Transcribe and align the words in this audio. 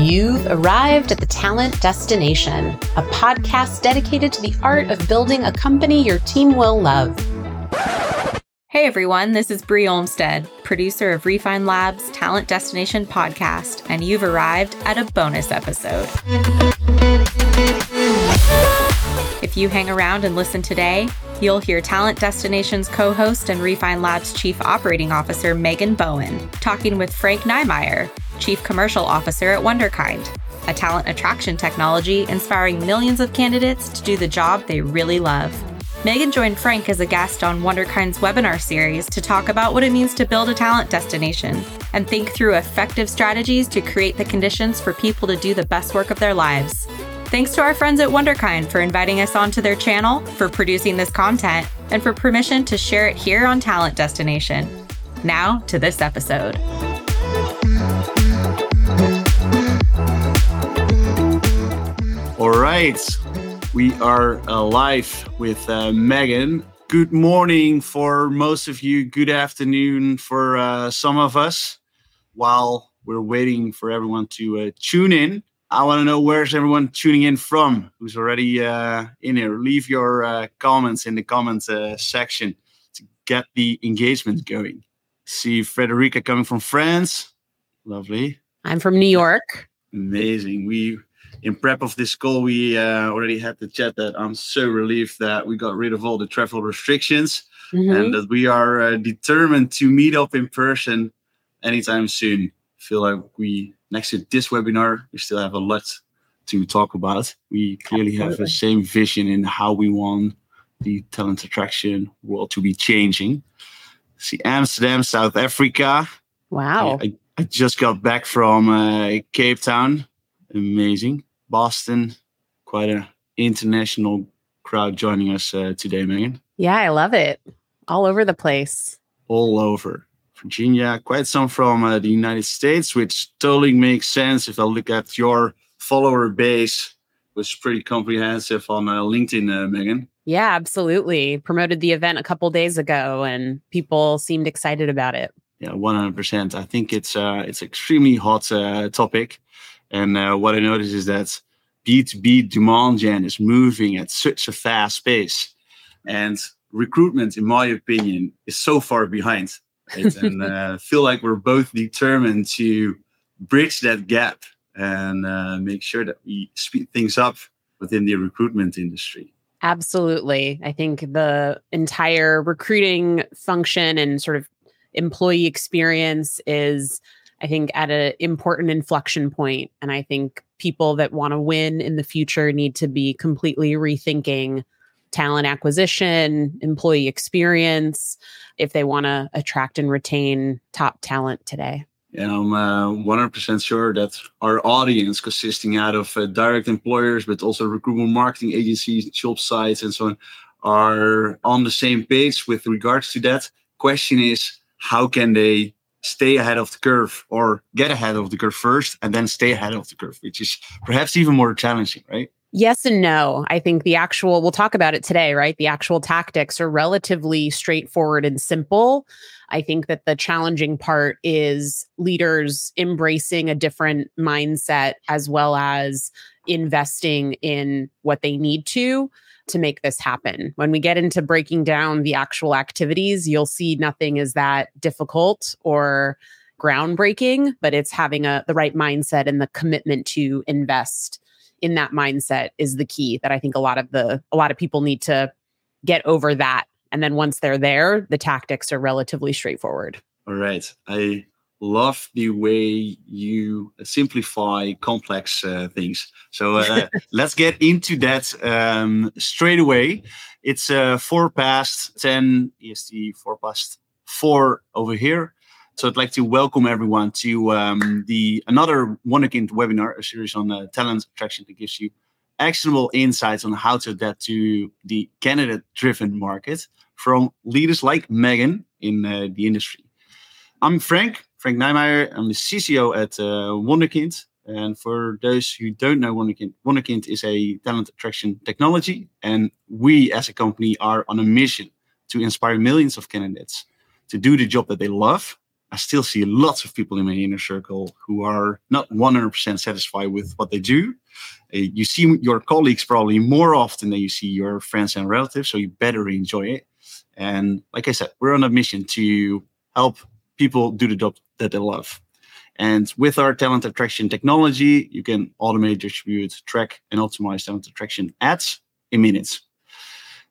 You've 0.00 0.46
arrived 0.46 1.12
at 1.12 1.20
the 1.20 1.26
Talent 1.26 1.78
Destination, 1.82 2.68
a 2.96 3.02
podcast 3.12 3.82
dedicated 3.82 4.32
to 4.32 4.40
the 4.40 4.54
art 4.62 4.90
of 4.90 5.06
building 5.08 5.44
a 5.44 5.52
company 5.52 6.02
your 6.02 6.20
team 6.20 6.56
will 6.56 6.80
love. 6.80 7.14
Hey 8.68 8.86
everyone, 8.86 9.32
this 9.32 9.50
is 9.50 9.60
Brie 9.60 9.86
Olmstead, 9.86 10.48
producer 10.64 11.12
of 11.12 11.26
Refine 11.26 11.66
Labs 11.66 12.10
Talent 12.12 12.48
Destination 12.48 13.04
podcast, 13.04 13.84
and 13.90 14.02
you've 14.02 14.22
arrived 14.22 14.74
at 14.86 14.96
a 14.96 15.04
bonus 15.12 15.52
episode. 15.52 16.08
If 19.42 19.54
you 19.54 19.68
hang 19.68 19.90
around 19.90 20.24
and 20.24 20.34
listen 20.34 20.62
today, 20.62 21.08
you'll 21.42 21.58
hear 21.58 21.82
Talent 21.82 22.18
Destination's 22.18 22.88
co 22.88 23.12
host 23.12 23.50
and 23.50 23.60
Refine 23.60 24.00
Labs 24.00 24.32
Chief 24.32 24.58
Operating 24.62 25.12
Officer 25.12 25.54
Megan 25.54 25.94
Bowen 25.94 26.48
talking 26.52 26.96
with 26.96 27.14
Frank 27.14 27.42
Nijmeijer, 27.42 28.10
Chief 28.40 28.62
Commercial 28.64 29.04
Officer 29.04 29.50
at 29.50 29.62
Wonderkind, 29.62 30.28
a 30.66 30.74
talent 30.74 31.08
attraction 31.08 31.56
technology 31.56 32.26
inspiring 32.28 32.84
millions 32.84 33.20
of 33.20 33.32
candidates 33.32 33.88
to 33.90 34.02
do 34.02 34.16
the 34.16 34.26
job 34.26 34.66
they 34.66 34.80
really 34.80 35.20
love. 35.20 35.54
Megan 36.04 36.32
joined 36.32 36.58
Frank 36.58 36.88
as 36.88 37.00
a 37.00 37.06
guest 37.06 37.44
on 37.44 37.60
Wonderkind's 37.60 38.18
webinar 38.18 38.58
series 38.58 39.04
to 39.10 39.20
talk 39.20 39.50
about 39.50 39.74
what 39.74 39.82
it 39.82 39.92
means 39.92 40.14
to 40.14 40.24
build 40.24 40.48
a 40.48 40.54
talent 40.54 40.88
destination 40.88 41.62
and 41.92 42.08
think 42.08 42.30
through 42.30 42.54
effective 42.54 43.10
strategies 43.10 43.68
to 43.68 43.82
create 43.82 44.16
the 44.16 44.24
conditions 44.24 44.80
for 44.80 44.94
people 44.94 45.28
to 45.28 45.36
do 45.36 45.52
the 45.52 45.66
best 45.66 45.92
work 45.94 46.10
of 46.10 46.18
their 46.18 46.32
lives. 46.32 46.86
Thanks 47.26 47.54
to 47.54 47.60
our 47.60 47.74
friends 47.74 48.00
at 48.00 48.08
Wonderkind 48.08 48.70
for 48.70 48.80
inviting 48.80 49.20
us 49.20 49.36
onto 49.36 49.60
their 49.60 49.76
channel, 49.76 50.20
for 50.20 50.48
producing 50.48 50.96
this 50.96 51.10
content, 51.10 51.68
and 51.90 52.02
for 52.02 52.14
permission 52.14 52.64
to 52.64 52.78
share 52.78 53.06
it 53.06 53.16
here 53.16 53.46
on 53.46 53.60
Talent 53.60 53.94
Destination. 53.94 54.68
Now 55.22 55.58
to 55.66 55.78
this 55.78 56.00
episode. 56.00 56.56
All 62.40 62.48
right, 62.48 62.98
we 63.74 63.92
are 63.96 64.36
live 64.46 65.28
with 65.38 65.68
uh, 65.68 65.92
Megan. 65.92 66.64
Good 66.88 67.12
morning 67.12 67.82
for 67.82 68.30
most 68.30 68.66
of 68.66 68.82
you. 68.82 69.04
Good 69.04 69.28
afternoon 69.28 70.16
for 70.16 70.56
uh, 70.56 70.90
some 70.90 71.18
of 71.18 71.36
us. 71.36 71.76
While 72.32 72.92
we're 73.04 73.20
waiting 73.20 73.72
for 73.72 73.90
everyone 73.90 74.26
to 74.28 74.58
uh, 74.58 74.70
tune 74.80 75.12
in, 75.12 75.42
I 75.70 75.84
want 75.84 76.00
to 76.00 76.04
know 76.04 76.18
where's 76.18 76.54
everyone 76.54 76.88
tuning 76.88 77.24
in 77.24 77.36
from? 77.36 77.92
Who's 77.98 78.16
already 78.16 78.64
uh, 78.64 79.08
in 79.20 79.36
here? 79.36 79.58
Leave 79.58 79.90
your 79.90 80.24
uh, 80.24 80.46
comments 80.58 81.04
in 81.04 81.16
the 81.16 81.22
comments 81.22 81.68
uh, 81.68 81.98
section 81.98 82.56
to 82.94 83.02
get 83.26 83.44
the 83.54 83.78
engagement 83.82 84.46
going. 84.46 84.82
See 85.26 85.62
Frederica 85.62 86.22
coming 86.22 86.44
from 86.44 86.60
France. 86.60 87.34
Lovely. 87.84 88.38
I'm 88.64 88.80
from 88.80 88.98
New 88.98 89.08
York. 89.08 89.68
Amazing. 89.92 90.64
We 90.64 91.00
in 91.42 91.54
prep 91.54 91.82
of 91.82 91.96
this 91.96 92.14
call, 92.14 92.42
we 92.42 92.76
uh, 92.76 93.08
already 93.08 93.38
had 93.38 93.58
the 93.58 93.68
chat 93.68 93.96
that 93.96 94.14
I'm 94.18 94.34
so 94.34 94.68
relieved 94.68 95.18
that 95.20 95.46
we 95.46 95.56
got 95.56 95.76
rid 95.76 95.92
of 95.92 96.04
all 96.04 96.18
the 96.18 96.26
travel 96.26 96.62
restrictions 96.62 97.44
mm-hmm. 97.72 97.90
and 97.90 98.14
that 98.14 98.28
we 98.28 98.46
are 98.46 98.80
uh, 98.80 98.96
determined 98.96 99.72
to 99.72 99.90
meet 99.90 100.14
up 100.14 100.34
in 100.34 100.48
person 100.48 101.12
anytime 101.62 102.08
soon. 102.08 102.52
I 102.78 102.82
feel 102.82 103.00
like 103.02 103.20
we, 103.38 103.74
next 103.90 104.10
to 104.10 104.26
this 104.30 104.48
webinar, 104.48 105.06
we 105.12 105.18
still 105.18 105.38
have 105.38 105.54
a 105.54 105.58
lot 105.58 105.84
to 106.46 106.66
talk 106.66 106.94
about. 106.94 107.34
We 107.50 107.76
clearly 107.78 108.12
Absolutely. 108.12 108.30
have 108.30 108.38
the 108.38 108.48
same 108.48 108.82
vision 108.82 109.28
in 109.28 109.44
how 109.44 109.72
we 109.72 109.88
want 109.88 110.34
the 110.80 111.02
talent 111.10 111.44
attraction 111.44 112.10
world 112.22 112.50
to 112.52 112.60
be 112.60 112.74
changing. 112.74 113.42
See 114.16 114.40
Amsterdam, 114.44 115.02
South 115.02 115.36
Africa. 115.36 116.08
Wow. 116.50 116.98
I, 117.00 117.04
I, 117.04 117.12
I 117.38 117.42
just 117.44 117.78
got 117.78 118.02
back 118.02 118.26
from 118.26 118.68
uh, 118.68 119.18
Cape 119.32 119.60
Town. 119.60 120.06
Amazing. 120.54 121.24
Boston, 121.50 122.14
quite 122.64 122.88
an 122.88 123.06
international 123.36 124.26
crowd 124.62 124.96
joining 124.96 125.34
us 125.34 125.52
uh, 125.52 125.74
today, 125.76 126.06
Megan. 126.06 126.40
Yeah, 126.56 126.76
I 126.76 126.88
love 126.88 127.12
it. 127.12 127.40
All 127.88 128.06
over 128.06 128.24
the 128.24 128.34
place. 128.34 128.98
All 129.26 129.58
over. 129.58 130.06
Virginia, 130.40 131.00
quite 131.04 131.26
some 131.26 131.48
from 131.48 131.84
uh, 131.84 131.98
the 131.98 132.08
United 132.08 132.44
States, 132.44 132.94
which 132.94 133.36
totally 133.38 133.72
makes 133.72 134.06
sense 134.06 134.48
if 134.48 134.58
I 134.58 134.62
look 134.62 134.88
at 134.88 135.18
your 135.18 135.54
follower 135.78 136.28
base, 136.30 136.94
was 137.34 137.54
pretty 137.54 137.82
comprehensive 137.82 138.64
on 138.70 138.88
uh, 138.88 139.02
LinkedIn, 139.02 139.50
uh, 139.52 139.68
Megan. 139.68 140.08
Yeah, 140.24 140.54
absolutely. 140.54 141.38
Promoted 141.38 141.80
the 141.80 141.92
event 141.92 142.18
a 142.18 142.22
couple 142.22 142.48
days 142.50 142.78
ago, 142.78 143.24
and 143.24 143.60
people 143.70 144.18
seemed 144.18 144.46
excited 144.46 144.88
about 144.88 145.14
it. 145.14 145.34
Yeah, 145.58 145.72
one 145.72 145.94
hundred 145.94 146.16
percent. 146.16 146.54
I 146.54 146.64
think 146.64 146.92
it's 146.92 147.16
uh, 147.16 147.44
it's 147.46 147.62
extremely 147.62 148.16
hot 148.16 148.50
uh, 148.50 148.88
topic. 148.88 149.40
And 149.90 150.16
uh, 150.16 150.36
what 150.36 150.54
I 150.54 150.60
noticed 150.60 150.94
is 150.94 151.06
that 151.06 151.40
B2B 151.86 152.48
demand 152.48 152.98
gen 152.98 153.24
is 153.24 153.40
moving 153.40 153.96
at 153.96 154.10
such 154.10 154.48
a 154.48 154.52
fast 154.52 155.04
pace. 155.04 155.52
And 156.06 156.38
recruitment, 156.72 157.36
in 157.36 157.44
my 157.44 157.66
opinion, 157.66 158.32
is 158.46 158.56
so 158.56 158.80
far 158.80 159.06
behind. 159.06 159.52
Right? 159.96 160.14
and 160.16 160.42
uh, 160.42 160.78
feel 160.78 161.02
like 161.02 161.22
we're 161.22 161.34
both 161.34 161.72
determined 161.72 162.46
to 162.46 162.96
bridge 163.40 163.80
that 163.80 164.06
gap 164.06 164.44
and 164.76 165.26
uh, 165.26 165.58
make 165.58 165.82
sure 165.82 166.04
that 166.04 166.18
we 166.24 166.50
speed 166.54 166.88
things 166.92 167.18
up 167.18 167.36
within 167.80 168.04
the 168.04 168.14
recruitment 168.14 168.78
industry. 168.78 169.32
Absolutely. 169.62 170.60
I 170.62 170.72
think 170.72 171.00
the 171.00 171.60
entire 171.72 172.42
recruiting 172.42 173.24
function 173.34 173.98
and 173.98 174.22
sort 174.22 174.36
of 174.36 174.48
employee 174.94 175.46
experience 175.46 176.40
is 176.46 177.00
I 177.42 177.46
think, 177.46 177.70
at 177.74 177.90
an 177.90 178.12
important 178.18 178.70
inflection 178.70 179.30
point. 179.30 179.70
And 179.80 179.90
I 179.90 180.02
think 180.02 180.44
people 180.58 180.96
that 180.96 181.12
want 181.12 181.32
to 181.32 181.40
win 181.40 181.80
in 181.80 181.96
the 181.96 182.04
future 182.04 182.52
need 182.52 182.74
to 182.76 182.88
be 182.88 183.14
completely 183.14 183.72
rethinking 183.72 184.64
talent 185.10 185.46
acquisition, 185.46 186.58
employee 186.60 187.08
experience, 187.08 188.16
if 188.58 188.72
they 188.72 188.84
want 188.84 189.04
to 189.06 189.28
attract 189.32 189.78
and 189.78 189.90
retain 189.90 190.60
top 190.72 190.98
talent 191.00 191.44
today. 191.46 191.84
And 192.14 192.30
I'm 192.30 192.52
uh, 192.52 192.88
100% 192.90 193.64
sure 193.64 193.94
that 193.94 194.20
our 194.40 194.64
audience, 194.66 195.20
consisting 195.20 195.76
out 195.76 195.94
of 195.94 196.16
uh, 196.16 196.26
direct 196.26 196.66
employers, 196.66 197.24
but 197.24 197.42
also 197.42 197.66
recruitment 197.66 198.10
marketing 198.10 198.52
agencies, 198.52 199.08
job 199.10 199.38
sites, 199.38 199.82
and 199.82 199.94
so 199.94 200.06
on, 200.06 200.18
are 200.62 201.38
on 201.44 201.64
the 201.64 201.70
same 201.70 202.04
page 202.04 202.46
with 202.46 202.66
regards 202.66 203.12
to 203.12 203.20
that. 203.20 203.50
Question 203.78 204.18
is, 204.18 204.58
how 204.78 205.06
can 205.06 205.34
they 205.34 205.74
stay 206.02 206.36
ahead 206.36 206.58
of 206.58 206.70
the 206.72 206.78
curve 206.78 207.24
or 207.28 207.62
get 207.74 207.90
ahead 207.90 208.16
of 208.16 208.30
the 208.30 208.36
curve 208.36 208.54
first 208.54 208.96
and 209.02 209.14
then 209.14 209.26
stay 209.26 209.52
ahead 209.52 209.74
of 209.74 209.88
the 209.88 209.94
curve, 209.94 210.18
which 210.22 210.40
is 210.40 210.58
perhaps 210.84 211.16
even 211.16 211.34
more 211.34 211.54
challenging, 211.54 212.04
right? 212.10 212.30
Yes 212.52 212.84
and 212.84 213.00
no. 213.00 213.44
I 213.48 213.60
think 213.60 213.84
the 213.84 213.94
actual, 213.94 214.42
we'll 214.42 214.50
talk 214.50 214.74
about 214.74 214.94
it 214.94 215.04
today, 215.04 215.34
right? 215.34 215.56
The 215.56 215.68
actual 215.68 216.00
tactics 216.00 216.60
are 216.60 216.68
relatively 216.68 217.48
straightforward 217.48 218.24
and 218.24 218.40
simple. 218.40 219.06
I 219.50 219.62
think 219.62 219.86
that 219.86 220.04
the 220.04 220.16
challenging 220.16 220.76
part 220.76 221.18
is 221.22 221.86
leaders 221.96 222.72
embracing 222.76 223.48
a 223.48 223.54
different 223.54 224.10
mindset 224.18 224.94
as 225.08 225.28
well 225.28 225.54
as 225.54 226.10
investing 226.46 227.34
in 227.34 227.88
what 228.02 228.22
they 228.22 228.36
need 228.36 228.66
to 228.66 229.10
to 229.50 229.58
make 229.58 229.82
this 229.82 229.98
happen. 229.98 230.52
When 230.56 230.70
we 230.70 230.78
get 230.78 230.96
into 230.96 231.22
breaking 231.22 231.64
down 231.64 232.02
the 232.02 232.14
actual 232.14 232.54
activities, 232.54 233.28
you'll 233.28 233.46
see 233.46 233.76
nothing 233.76 234.16
is 234.16 234.32
that 234.34 234.68
difficult 234.80 235.54
or 235.62 236.18
groundbreaking, 236.60 237.54
but 237.60 237.74
it's 237.74 237.90
having 237.90 238.26
a 238.26 238.44
the 238.46 238.54
right 238.54 238.74
mindset 238.74 239.26
and 239.26 239.40
the 239.40 239.48
commitment 239.48 240.06
to 240.08 240.44
invest 240.46 241.20
in 241.62 241.74
that 241.74 241.92
mindset 241.92 242.50
is 242.58 242.76
the 242.76 242.84
key 242.84 243.18
that 243.22 243.32
I 243.32 243.38
think 243.38 243.54
a 243.54 243.60
lot 243.60 243.78
of 243.78 243.90
the 243.90 244.22
a 244.32 244.36
lot 244.36 244.50
of 244.50 244.56
people 244.56 244.80
need 244.80 245.02
to 245.02 245.32
get 245.84 246.04
over 246.06 246.34
that. 246.34 246.66
And 246.92 247.02
then 247.02 247.14
once 247.14 247.40
they're 247.40 247.58
there, 247.58 248.06
the 248.10 248.18
tactics 248.18 248.72
are 248.72 248.78
relatively 248.78 249.32
straightforward. 249.32 250.00
All 250.26 250.34
right. 250.34 250.72
I 250.86 251.26
love 251.60 252.08
the 252.14 252.30
way 252.30 252.96
you 253.06 253.72
simplify 253.82 254.72
complex 254.80 255.44
uh, 255.44 255.68
things. 255.68 256.12
So 256.30 256.56
uh, 256.56 256.88
let's 257.12 257.34
get 257.34 257.60
into 257.60 257.96
that 257.98 258.34
um, 258.44 259.12
straight 259.18 259.58
away. 259.58 260.02
It's 260.42 260.70
uh, 260.70 260.98
four 260.98 261.30
past 261.30 262.00
10 262.00 262.52
EST, 262.62 263.16
four 263.16 263.36
past 263.36 263.78
four 264.06 264.62
over 264.74 264.94
here. 264.94 265.34
So 265.76 265.88
I'd 265.88 265.96
like 265.96 266.12
to 266.12 266.24
welcome 266.24 266.66
everyone 266.66 267.10
to 267.12 267.52
um, 267.52 268.04
the 268.06 268.42
another 268.46 268.98
Wonderkind 269.06 269.50
webinar, 269.50 269.98
a 269.98 270.02
series 270.02 270.34
on 270.34 270.50
uh, 270.50 270.66
talent 270.74 271.06
attraction 271.14 271.44
that 271.48 271.58
gives 271.58 271.80
you 271.80 271.90
actionable 272.38 272.90
insights 272.92 273.44
on 273.44 273.52
how 273.52 273.76
to 273.78 273.90
adapt 273.90 274.20
to 274.22 274.72
the 274.84 275.08
candidate-driven 275.20 276.18
market 276.18 276.66
from 276.96 277.30
leaders 277.44 277.82
like 277.82 278.10
Megan 278.10 278.64
in 278.80 279.04
uh, 279.04 279.28
the 279.32 279.46
industry. 279.46 279.84
I'm 280.62 280.78
Frank, 280.80 281.24
Frank 281.40 281.58
Nijmeijer. 281.58 282.12
I'm 282.14 282.28
the 282.28 282.34
CCO 282.34 282.96
at 282.96 283.18
uh, 283.18 283.52
Wonderkind. 283.56 284.24
And 284.46 284.78
for 284.78 285.18
those 285.22 285.52
who 285.52 285.70
don't 285.70 286.00
know 286.00 286.14
Wonderkind, 286.14 286.52
Wonderkind 286.64 287.08
is 287.08 287.24
a 287.24 287.56
talent 287.58 287.88
attraction 287.88 288.40
technology. 288.44 289.08
And 289.22 289.50
we 289.68 290.12
as 290.12 290.28
a 290.28 290.32
company 290.32 290.76
are 290.78 291.04
on 291.08 291.18
a 291.18 291.24
mission 291.24 291.70
to 292.10 292.20
inspire 292.22 292.58
millions 292.58 292.96
of 292.96 293.08
candidates 293.08 293.64
to 294.08 294.18
do 294.18 294.36
the 294.36 294.46
job 294.46 294.68
that 294.68 294.78
they 294.78 294.88
love 294.88 295.36
I 295.72 295.76
still 295.76 296.02
see 296.02 296.24
lots 296.24 296.64
of 296.64 296.74
people 296.74 296.98
in 296.98 297.06
my 297.06 297.12
inner 297.12 297.38
circle 297.38 297.94
who 298.04 298.24
are 298.24 298.60
not 298.70 298.90
100% 298.90 299.60
satisfied 299.60 300.08
with 300.08 300.34
what 300.36 300.50
they 300.50 300.58
do. 300.58 300.94
Uh, 301.54 301.58
you 301.58 301.84
see 301.84 302.18
your 302.20 302.40
colleagues 302.40 302.84
probably 302.84 303.18
more 303.18 303.54
often 303.54 303.90
than 303.90 304.00
you 304.00 304.08
see 304.08 304.26
your 304.26 304.60
friends 304.60 304.96
and 304.96 305.08
relatives, 305.08 305.48
so 305.48 305.58
you 305.58 305.68
better 305.68 306.08
enjoy 306.08 306.46
it. 306.46 306.66
And 307.16 307.62
like 307.72 307.86
I 307.86 307.92
said, 307.92 308.10
we're 308.18 308.34
on 308.34 308.44
a 308.44 308.50
mission 308.50 308.84
to 308.84 309.44
help 309.76 309.98
people 310.38 310.72
do 310.72 310.88
the 310.88 310.96
job 310.96 311.16
that 311.40 311.50
they 311.52 311.58
love. 311.58 312.00
And 312.56 312.92
with 312.96 313.18
our 313.18 313.34
talent 313.34 313.64
attraction 313.64 314.08
technology, 314.08 314.88
you 314.92 315.02
can 315.02 315.32
automate, 315.40 315.78
distribute, 315.78 316.42
track, 316.46 316.82
and 316.90 317.00
optimize 317.00 317.44
talent 317.44 317.66
attraction 317.66 318.14
ads 318.20 318.60
in 318.92 319.00
minutes. 319.00 319.40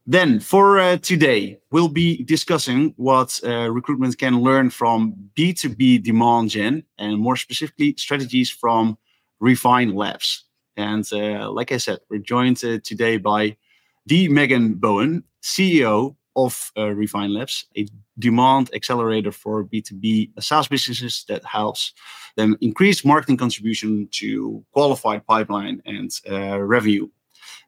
Then, 0.05 0.39
for 0.39 0.79
uh, 0.79 0.97
today, 0.97 1.59
we'll 1.71 1.89
be 1.89 2.23
discussing 2.23 2.93
what 2.97 3.39
uh, 3.43 3.69
recruitment 3.71 4.17
can 4.17 4.41
learn 4.41 4.69
from 4.69 5.13
B2B 5.35 6.03
demand 6.03 6.49
gen 6.51 6.83
and 6.97 7.19
more 7.19 7.35
specifically, 7.35 7.95
strategies 7.97 8.49
from 8.49 8.97
Refine 9.39 9.93
Labs. 9.93 10.45
And 10.77 11.07
uh, 11.11 11.51
like 11.51 11.71
I 11.71 11.77
said, 11.77 11.99
we're 12.09 12.19
joined 12.19 12.63
uh, 12.63 12.79
today 12.83 13.17
by 13.17 13.57
the 14.05 14.29
Megan 14.29 14.75
Bowen, 14.75 15.23
CEO 15.43 16.15
of 16.35 16.71
uh, 16.77 16.87
Refine 16.87 17.33
Labs, 17.33 17.65
a 17.77 17.87
demand 18.19 18.69
accelerator 18.73 19.31
for 19.31 19.65
B2B 19.65 20.31
SaaS 20.39 20.67
businesses 20.67 21.25
that 21.27 21.43
helps 21.45 21.93
them 22.35 22.57
increase 22.61 23.05
marketing 23.05 23.37
contribution 23.37 24.07
to 24.11 24.63
qualified 24.71 25.25
pipeline 25.25 25.81
and 25.85 26.11
uh, 26.29 26.59
revenue. 26.59 27.07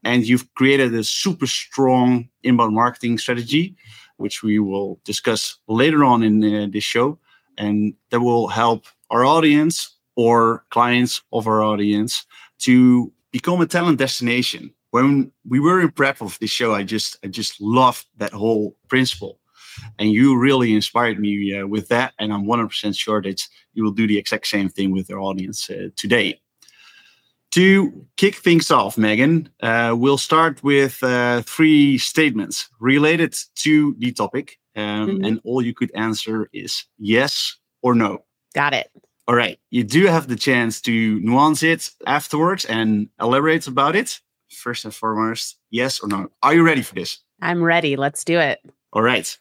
And 0.03 0.27
you've 0.27 0.53
created 0.55 0.93
a 0.93 1.03
super 1.03 1.47
strong 1.47 2.29
inbound 2.43 2.75
marketing 2.75 3.17
strategy, 3.17 3.75
which 4.17 4.43
we 4.43 4.59
will 4.59 4.99
discuss 5.05 5.57
later 5.67 6.03
on 6.03 6.23
in 6.23 6.43
uh, 6.43 6.67
this 6.71 6.83
show. 6.83 7.19
And 7.57 7.93
that 8.09 8.21
will 8.21 8.47
help 8.47 8.85
our 9.09 9.25
audience 9.25 9.97
or 10.15 10.65
clients 10.69 11.21
of 11.31 11.47
our 11.47 11.63
audience 11.63 12.25
to 12.59 13.11
become 13.31 13.61
a 13.61 13.65
talent 13.65 13.99
destination 13.99 14.73
when 14.91 15.31
we 15.47 15.59
were 15.59 15.81
in 15.81 15.91
prep 15.91 16.21
of 16.21 16.37
this 16.39 16.51
show, 16.51 16.73
I 16.73 16.83
just 16.83 17.17
I 17.23 17.27
just 17.27 17.59
loved 17.59 18.05
that 18.17 18.33
whole 18.33 18.77
principle, 18.87 19.39
and 19.99 20.11
you 20.11 20.37
really 20.37 20.73
inspired 20.73 21.19
me 21.19 21.57
uh, 21.57 21.67
with 21.67 21.87
that. 21.89 22.13
And 22.19 22.31
I'm 22.31 22.45
100% 22.45 22.97
sure 22.97 23.21
that 23.21 23.47
you 23.73 23.83
will 23.83 23.91
do 23.91 24.07
the 24.07 24.17
exact 24.17 24.47
same 24.47 24.69
thing 24.69 24.91
with 24.91 25.11
our 25.11 25.19
audience 25.19 25.69
uh, 25.69 25.89
today. 25.95 26.39
To 27.51 28.05
kick 28.15 28.35
things 28.35 28.71
off, 28.71 28.97
Megan, 28.97 29.49
uh, 29.61 29.93
we'll 29.97 30.17
start 30.17 30.63
with 30.63 31.03
uh, 31.03 31.41
three 31.41 31.97
statements 31.97 32.69
related 32.79 33.37
to 33.55 33.93
the 33.99 34.13
topic, 34.13 34.57
um, 34.77 35.09
mm-hmm. 35.09 35.25
and 35.25 35.41
all 35.43 35.61
you 35.61 35.73
could 35.73 35.91
answer 35.93 36.49
is 36.53 36.85
yes 36.97 37.57
or 37.81 37.93
no. 37.93 38.23
Got 38.53 38.73
it. 38.73 38.89
All 39.27 39.35
right. 39.35 39.59
You 39.69 39.83
do 39.83 40.07
have 40.07 40.27
the 40.27 40.37
chance 40.37 40.79
to 40.81 41.19
nuance 41.19 41.61
it 41.61 41.89
afterwards 42.07 42.65
and 42.65 43.09
elaborate 43.19 43.67
about 43.67 43.95
it 43.95 44.19
first 44.49 44.85
and 44.85 44.93
foremost, 44.93 45.57
yes 45.69 45.99
or 45.99 46.07
no? 46.07 46.29
Are 46.43 46.53
you 46.53 46.63
ready 46.63 46.81
for 46.81 46.95
this? 46.95 47.19
I'm 47.41 47.63
ready. 47.63 47.95
Let's 47.95 48.23
do 48.23 48.39
it. 48.39 48.59
All 48.93 49.01
right. 49.01 49.37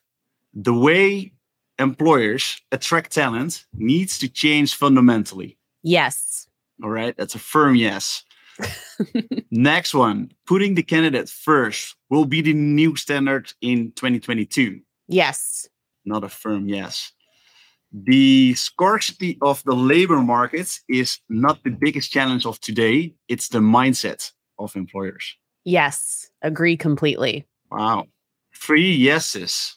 The 0.54 0.74
way 0.74 1.32
employers 1.78 2.60
attract 2.72 3.12
talent 3.12 3.64
needs 3.72 4.18
to 4.18 4.28
change 4.28 4.74
fundamentally. 4.74 5.58
Yes. 5.82 6.48
All 6.82 6.90
right. 6.90 7.16
That's 7.16 7.34
a 7.34 7.38
firm 7.38 7.74
yes. 7.74 8.24
Next 9.50 9.94
one, 9.94 10.32
putting 10.46 10.74
the 10.74 10.82
candidate 10.82 11.28
first 11.28 11.96
will 12.10 12.26
be 12.26 12.42
the 12.42 12.52
new 12.52 12.96
standard 12.96 13.52
in 13.60 13.92
2022. 13.92 14.80
Yes. 15.08 15.68
Not 16.04 16.24
a 16.24 16.28
firm 16.28 16.68
yes. 16.68 17.12
The 17.92 18.54
scarcity 18.54 19.38
of 19.42 19.62
the 19.64 19.74
labor 19.74 20.20
market 20.20 20.78
is 20.88 21.18
not 21.28 21.64
the 21.64 21.70
biggest 21.70 22.12
challenge 22.12 22.46
of 22.46 22.60
today, 22.60 23.14
it's 23.28 23.48
the 23.48 23.58
mindset 23.58 24.30
of 24.58 24.76
employers. 24.76 25.36
Yes, 25.64 26.30
agree 26.42 26.76
completely. 26.76 27.46
Wow. 27.70 28.06
Three 28.54 28.92
yeses. 28.92 29.76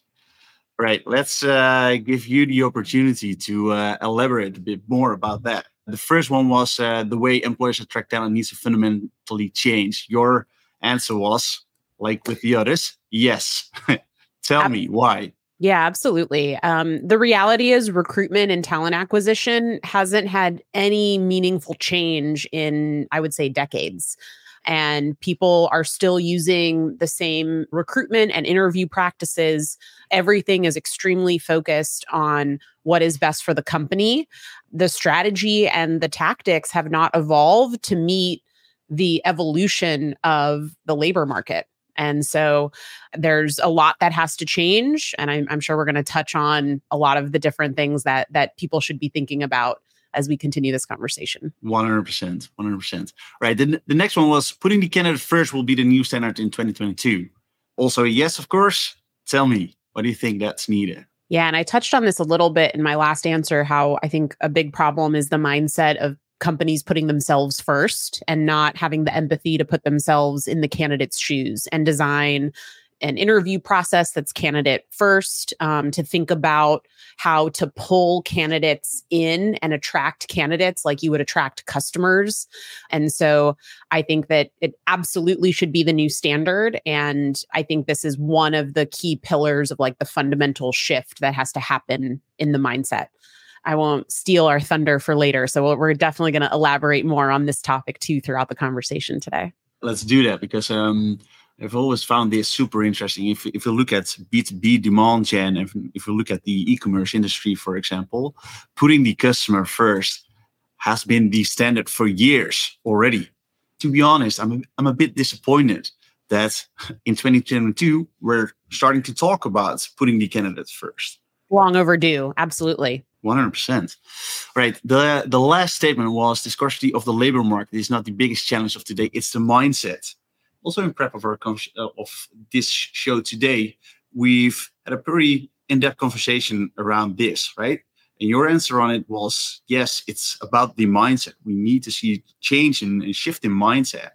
Right. 0.84 1.02
Let's 1.08 1.44
uh, 1.44 1.96
give 2.04 2.28
you 2.28 2.46
the 2.46 2.64
opportunity 2.64 3.36
to 3.36 3.72
uh, 3.72 3.96
elaborate 4.02 4.58
a 4.58 4.60
bit 4.60 4.82
more 4.90 5.14
about 5.14 5.44
that. 5.44 5.68
The 5.88 5.96
first 5.96 6.30
one 6.30 6.50
was 6.50 6.78
uh, 6.78 7.06
the 7.06 7.18
way 7.18 7.42
employers 7.42 7.80
attract 7.80 8.10
talent 8.10 8.34
needs 8.34 8.50
to 8.50 8.58
fundamentally 8.58 9.48
change. 9.52 10.08
Your 10.10 10.46
answer 10.82 11.16
was, 11.16 11.64
like 12.00 12.28
with 12.28 12.42
the 12.42 12.56
others, 12.56 12.98
yes. 13.12 13.72
Tell 14.44 14.68
me 14.68 14.90
why. 14.90 15.32
Yeah, 15.58 15.86
absolutely. 15.86 16.58
Um, 16.58 17.00
the 17.08 17.18
reality 17.18 17.72
is, 17.72 17.90
recruitment 17.90 18.52
and 18.52 18.62
talent 18.62 18.94
acquisition 18.94 19.80
hasn't 19.86 20.28
had 20.28 20.62
any 20.74 21.18
meaningful 21.18 21.76
change 21.76 22.46
in, 22.52 23.08
I 23.10 23.22
would 23.22 23.34
say, 23.34 23.48
decades 23.48 24.18
and 24.66 25.20
people 25.20 25.70
are 25.72 25.84
still 25.84 26.20
using 26.20 26.96
the 26.98 27.08
same 27.08 27.66
recruitment 27.72 28.32
and 28.34 28.46
interview 28.46 28.88
practices. 28.88 29.78
Everything 30.12 30.66
is 30.66 30.78
extremely 30.78 31.38
focused 31.38 32.06
on 32.12 32.60
what 32.84 33.02
is 33.02 33.18
best 33.18 33.44
for 33.44 33.54
the 33.54 33.64
company. 33.64 34.28
The 34.72 34.90
strategy 34.90 35.68
and 35.68 36.02
the 36.02 36.10
tactics 36.10 36.72
have 36.72 36.90
not 36.90 37.12
evolved 37.14 37.84
to 37.84 37.96
meet 37.96 38.44
the 38.90 39.22
evolution 39.26 40.16
of 40.24 40.76
the 40.86 40.96
labor 40.96 41.26
market. 41.26 41.68
And 41.96 42.26
so 42.26 42.72
there's 43.16 43.60
a 43.60 43.70
lot 43.70 43.98
that 44.00 44.12
has 44.12 44.36
to 44.38 44.46
change. 44.46 45.14
And 45.18 45.30
I'm, 45.30 45.48
I'm 45.50 45.60
sure 45.60 45.78
we're 45.78 45.86
going 45.86 45.96
to 45.96 46.04
touch 46.04 46.36
on 46.36 46.82
a 46.90 46.98
lot 46.98 47.18
of 47.18 47.32
the 47.32 47.40
different 47.40 47.76
things 47.76 48.04
that 48.04 48.28
that 48.32 48.58
people 48.58 48.80
should 48.80 49.00
be 49.00 49.10
thinking 49.10 49.44
about 49.44 49.83
as 50.14 50.28
we 50.28 50.38
continue 50.38 50.72
this 50.72 50.86
conversation. 50.86 51.54
100%. 51.64 52.50
100%. 52.60 53.14
Right. 53.42 53.58
The, 53.58 53.82
the 53.88 53.96
next 53.96 54.16
one 54.16 54.30
was 54.30 54.52
putting 54.52 54.80
the 54.80 54.88
candidate 54.88 55.22
first 55.22 55.54
will 55.54 55.64
be 55.64 55.76
the 55.76 55.84
new 55.84 56.04
standard 56.04 56.40
in 56.40 56.50
2022. 56.50 57.30
Also, 57.78 58.04
yes, 58.04 58.40
of 58.40 58.50
course. 58.50 58.96
Tell 59.26 59.48
me, 59.48 59.76
what 59.94 60.02
do 60.02 60.10
you 60.10 60.16
think 60.16 60.40
that's 60.40 60.68
needed? 60.68 61.06
Yeah. 61.30 61.48
And 61.48 61.56
I 61.56 61.64
touched 61.64 61.94
on 61.94 62.04
this 62.04 62.20
a 62.20 62.24
little 62.24 62.50
bit 62.50 62.76
in 62.76 62.84
my 62.84 62.96
last 62.96 63.26
answer 63.26 63.64
how 63.64 63.98
I 64.04 64.08
think 64.08 64.36
a 64.42 64.50
big 64.50 64.74
problem 64.74 65.16
is 65.16 65.30
the 65.30 65.38
mindset 65.38 65.96
of 65.98 66.18
companies 66.40 66.84
putting 66.84 67.08
themselves 67.08 67.62
first 67.62 68.22
and 68.28 68.46
not 68.46 68.76
having 68.76 69.06
the 69.06 69.16
empathy 69.16 69.58
to 69.58 69.64
put 69.64 69.84
themselves 69.86 70.46
in 70.46 70.60
the 70.60 70.68
candidate's 70.68 71.18
shoes 71.18 71.68
and 71.72 71.86
design 71.86 72.52
an 73.04 73.18
interview 73.18 73.60
process 73.60 74.12
that's 74.12 74.32
candidate 74.32 74.86
first 74.90 75.54
um, 75.60 75.92
to 75.92 76.02
think 76.02 76.32
about 76.32 76.88
how 77.18 77.50
to 77.50 77.68
pull 77.68 78.24
candidates 78.24 79.04
in 79.10 79.56
and 79.56 79.74
attract 79.74 80.28
candidates 80.30 80.86
like 80.86 81.04
you 81.04 81.12
would 81.12 81.22
attract 81.22 81.66
customers 81.66 82.48
and 82.90 83.12
so 83.12 83.56
i 83.92 84.02
think 84.02 84.28
that 84.28 84.50
it 84.62 84.74
absolutely 84.88 85.52
should 85.52 85.72
be 85.72 85.84
the 85.84 85.94
new 85.94 86.10
standard 86.10 86.80
and 86.86 87.44
i 87.54 87.62
think 87.62 87.86
this 87.86 88.04
is 88.04 88.18
one 88.18 88.54
of 88.54 88.74
the 88.74 88.86
key 88.88 89.18
pillars 89.18 89.70
of 89.70 89.80
like 89.80 90.00
the 90.00 90.06
fundamental 90.06 90.72
shift 90.72 91.20
that 91.20 91.34
has 91.34 91.52
to 91.52 91.60
happen 91.60 92.22
in 92.40 92.52
the 92.52 92.60
mindset 92.60 93.08
I 93.66 93.76
won't 93.76 94.12
steal 94.12 94.48
our 94.48 94.60
thunder 94.60 95.00
for 95.00 95.16
later. 95.16 95.48
So 95.48 95.76
we're 95.78 95.94
definitely 95.94 96.34
going 96.34 96.42
to 96.42 96.52
elaborate 96.52 97.06
more 97.06 97.32
on 97.32 97.46
this 97.46 97.62
topic 97.62 97.98
too 98.00 98.20
throughout 98.20 98.50
the 98.50 98.56
conversation 98.56 99.22
today. 99.22 99.54
Let's 99.82 100.02
do 100.02 100.22
that 100.24 100.42
because 100.42 100.70
um, 100.70 101.18
I've 101.64 101.76
always 101.76 102.04
found 102.04 102.34
this 102.34 102.50
super 102.50 102.84
interesting. 102.84 103.30
If, 103.30 103.46
if 103.46 103.66
you 103.66 103.72
look 103.72 103.94
at 103.94 104.06
B2B 104.06 104.82
demand 104.82 105.26
gen, 105.26 105.56
if, 105.56 105.74
if 105.94 106.06
you 106.06 106.16
look 106.16 106.30
at 106.30 106.44
the 106.44 106.72
e 106.72 106.76
commerce 106.76 107.16
industry, 107.16 107.56
for 107.56 107.78
example, 107.78 108.36
putting 108.76 109.04
the 109.04 109.16
customer 109.16 109.64
first 109.64 110.26
has 110.78 111.06
been 111.06 111.30
the 111.30 111.46
standard 111.46 111.88
for 111.88 112.06
years 112.06 112.78
already. 112.86 113.30
To 113.80 113.90
be 113.90 114.02
honest, 114.02 114.42
I'm 114.42 114.52
a, 114.52 114.62
I'm 114.78 114.88
a 114.88 114.94
bit 114.94 115.16
disappointed 115.16 115.90
that 116.28 116.66
in 117.06 117.16
2022, 117.16 118.10
we're 118.20 118.52
starting 118.70 119.02
to 119.04 119.14
talk 119.14 119.46
about 119.46 119.88
putting 119.96 120.20
the 120.20 120.28
candidates 120.28 120.72
first. 120.72 121.20
Long 121.50 121.78
overdue. 121.78 122.34
Absolutely. 122.36 123.06
100%. 123.24 123.96
Right. 124.54 124.78
The, 124.84 125.24
the 125.26 125.40
last 125.40 125.76
statement 125.76 126.12
was 126.12 126.44
the 126.44 126.50
scarcity 126.50 126.94
of 126.94 127.06
the 127.06 127.14
labor 127.14 127.44
market 127.44 127.78
is 127.78 127.90
not 127.90 128.04
the 128.04 128.12
biggest 128.12 128.46
challenge 128.46 128.76
of 128.76 128.84
today, 128.84 129.10
it's 129.14 129.32
the 129.32 129.40
mindset 129.40 130.14
also 130.64 130.84
in 130.84 130.94
prep 130.94 131.14
of 131.16 131.26
our 131.26 131.38
uh, 131.46 131.88
of 131.98 132.28
this 132.52 132.68
show 132.70 133.22
today, 133.22 133.78
we've 134.14 134.72
had 134.86 134.94
a 134.94 134.98
pretty 134.98 135.52
in-depth 135.70 135.98
conversation 135.98 136.72
around 136.78 137.18
this, 137.18 137.54
right? 137.58 137.82
And 138.20 138.30
your 138.30 138.48
answer 138.48 138.80
on 138.80 138.92
it 138.92 139.10
was 139.10 139.62
yes, 139.68 140.04
it's 140.08 140.38
about 140.42 140.76
the 140.76 140.86
mindset. 140.86 141.34
We 141.46 141.54
need 141.54 141.84
to 141.84 141.92
see 141.92 142.24
change 142.42 142.82
and, 142.82 143.02
and 143.04 143.16
shift 143.16 143.44
in 143.46 143.52
mindset. 143.52 144.12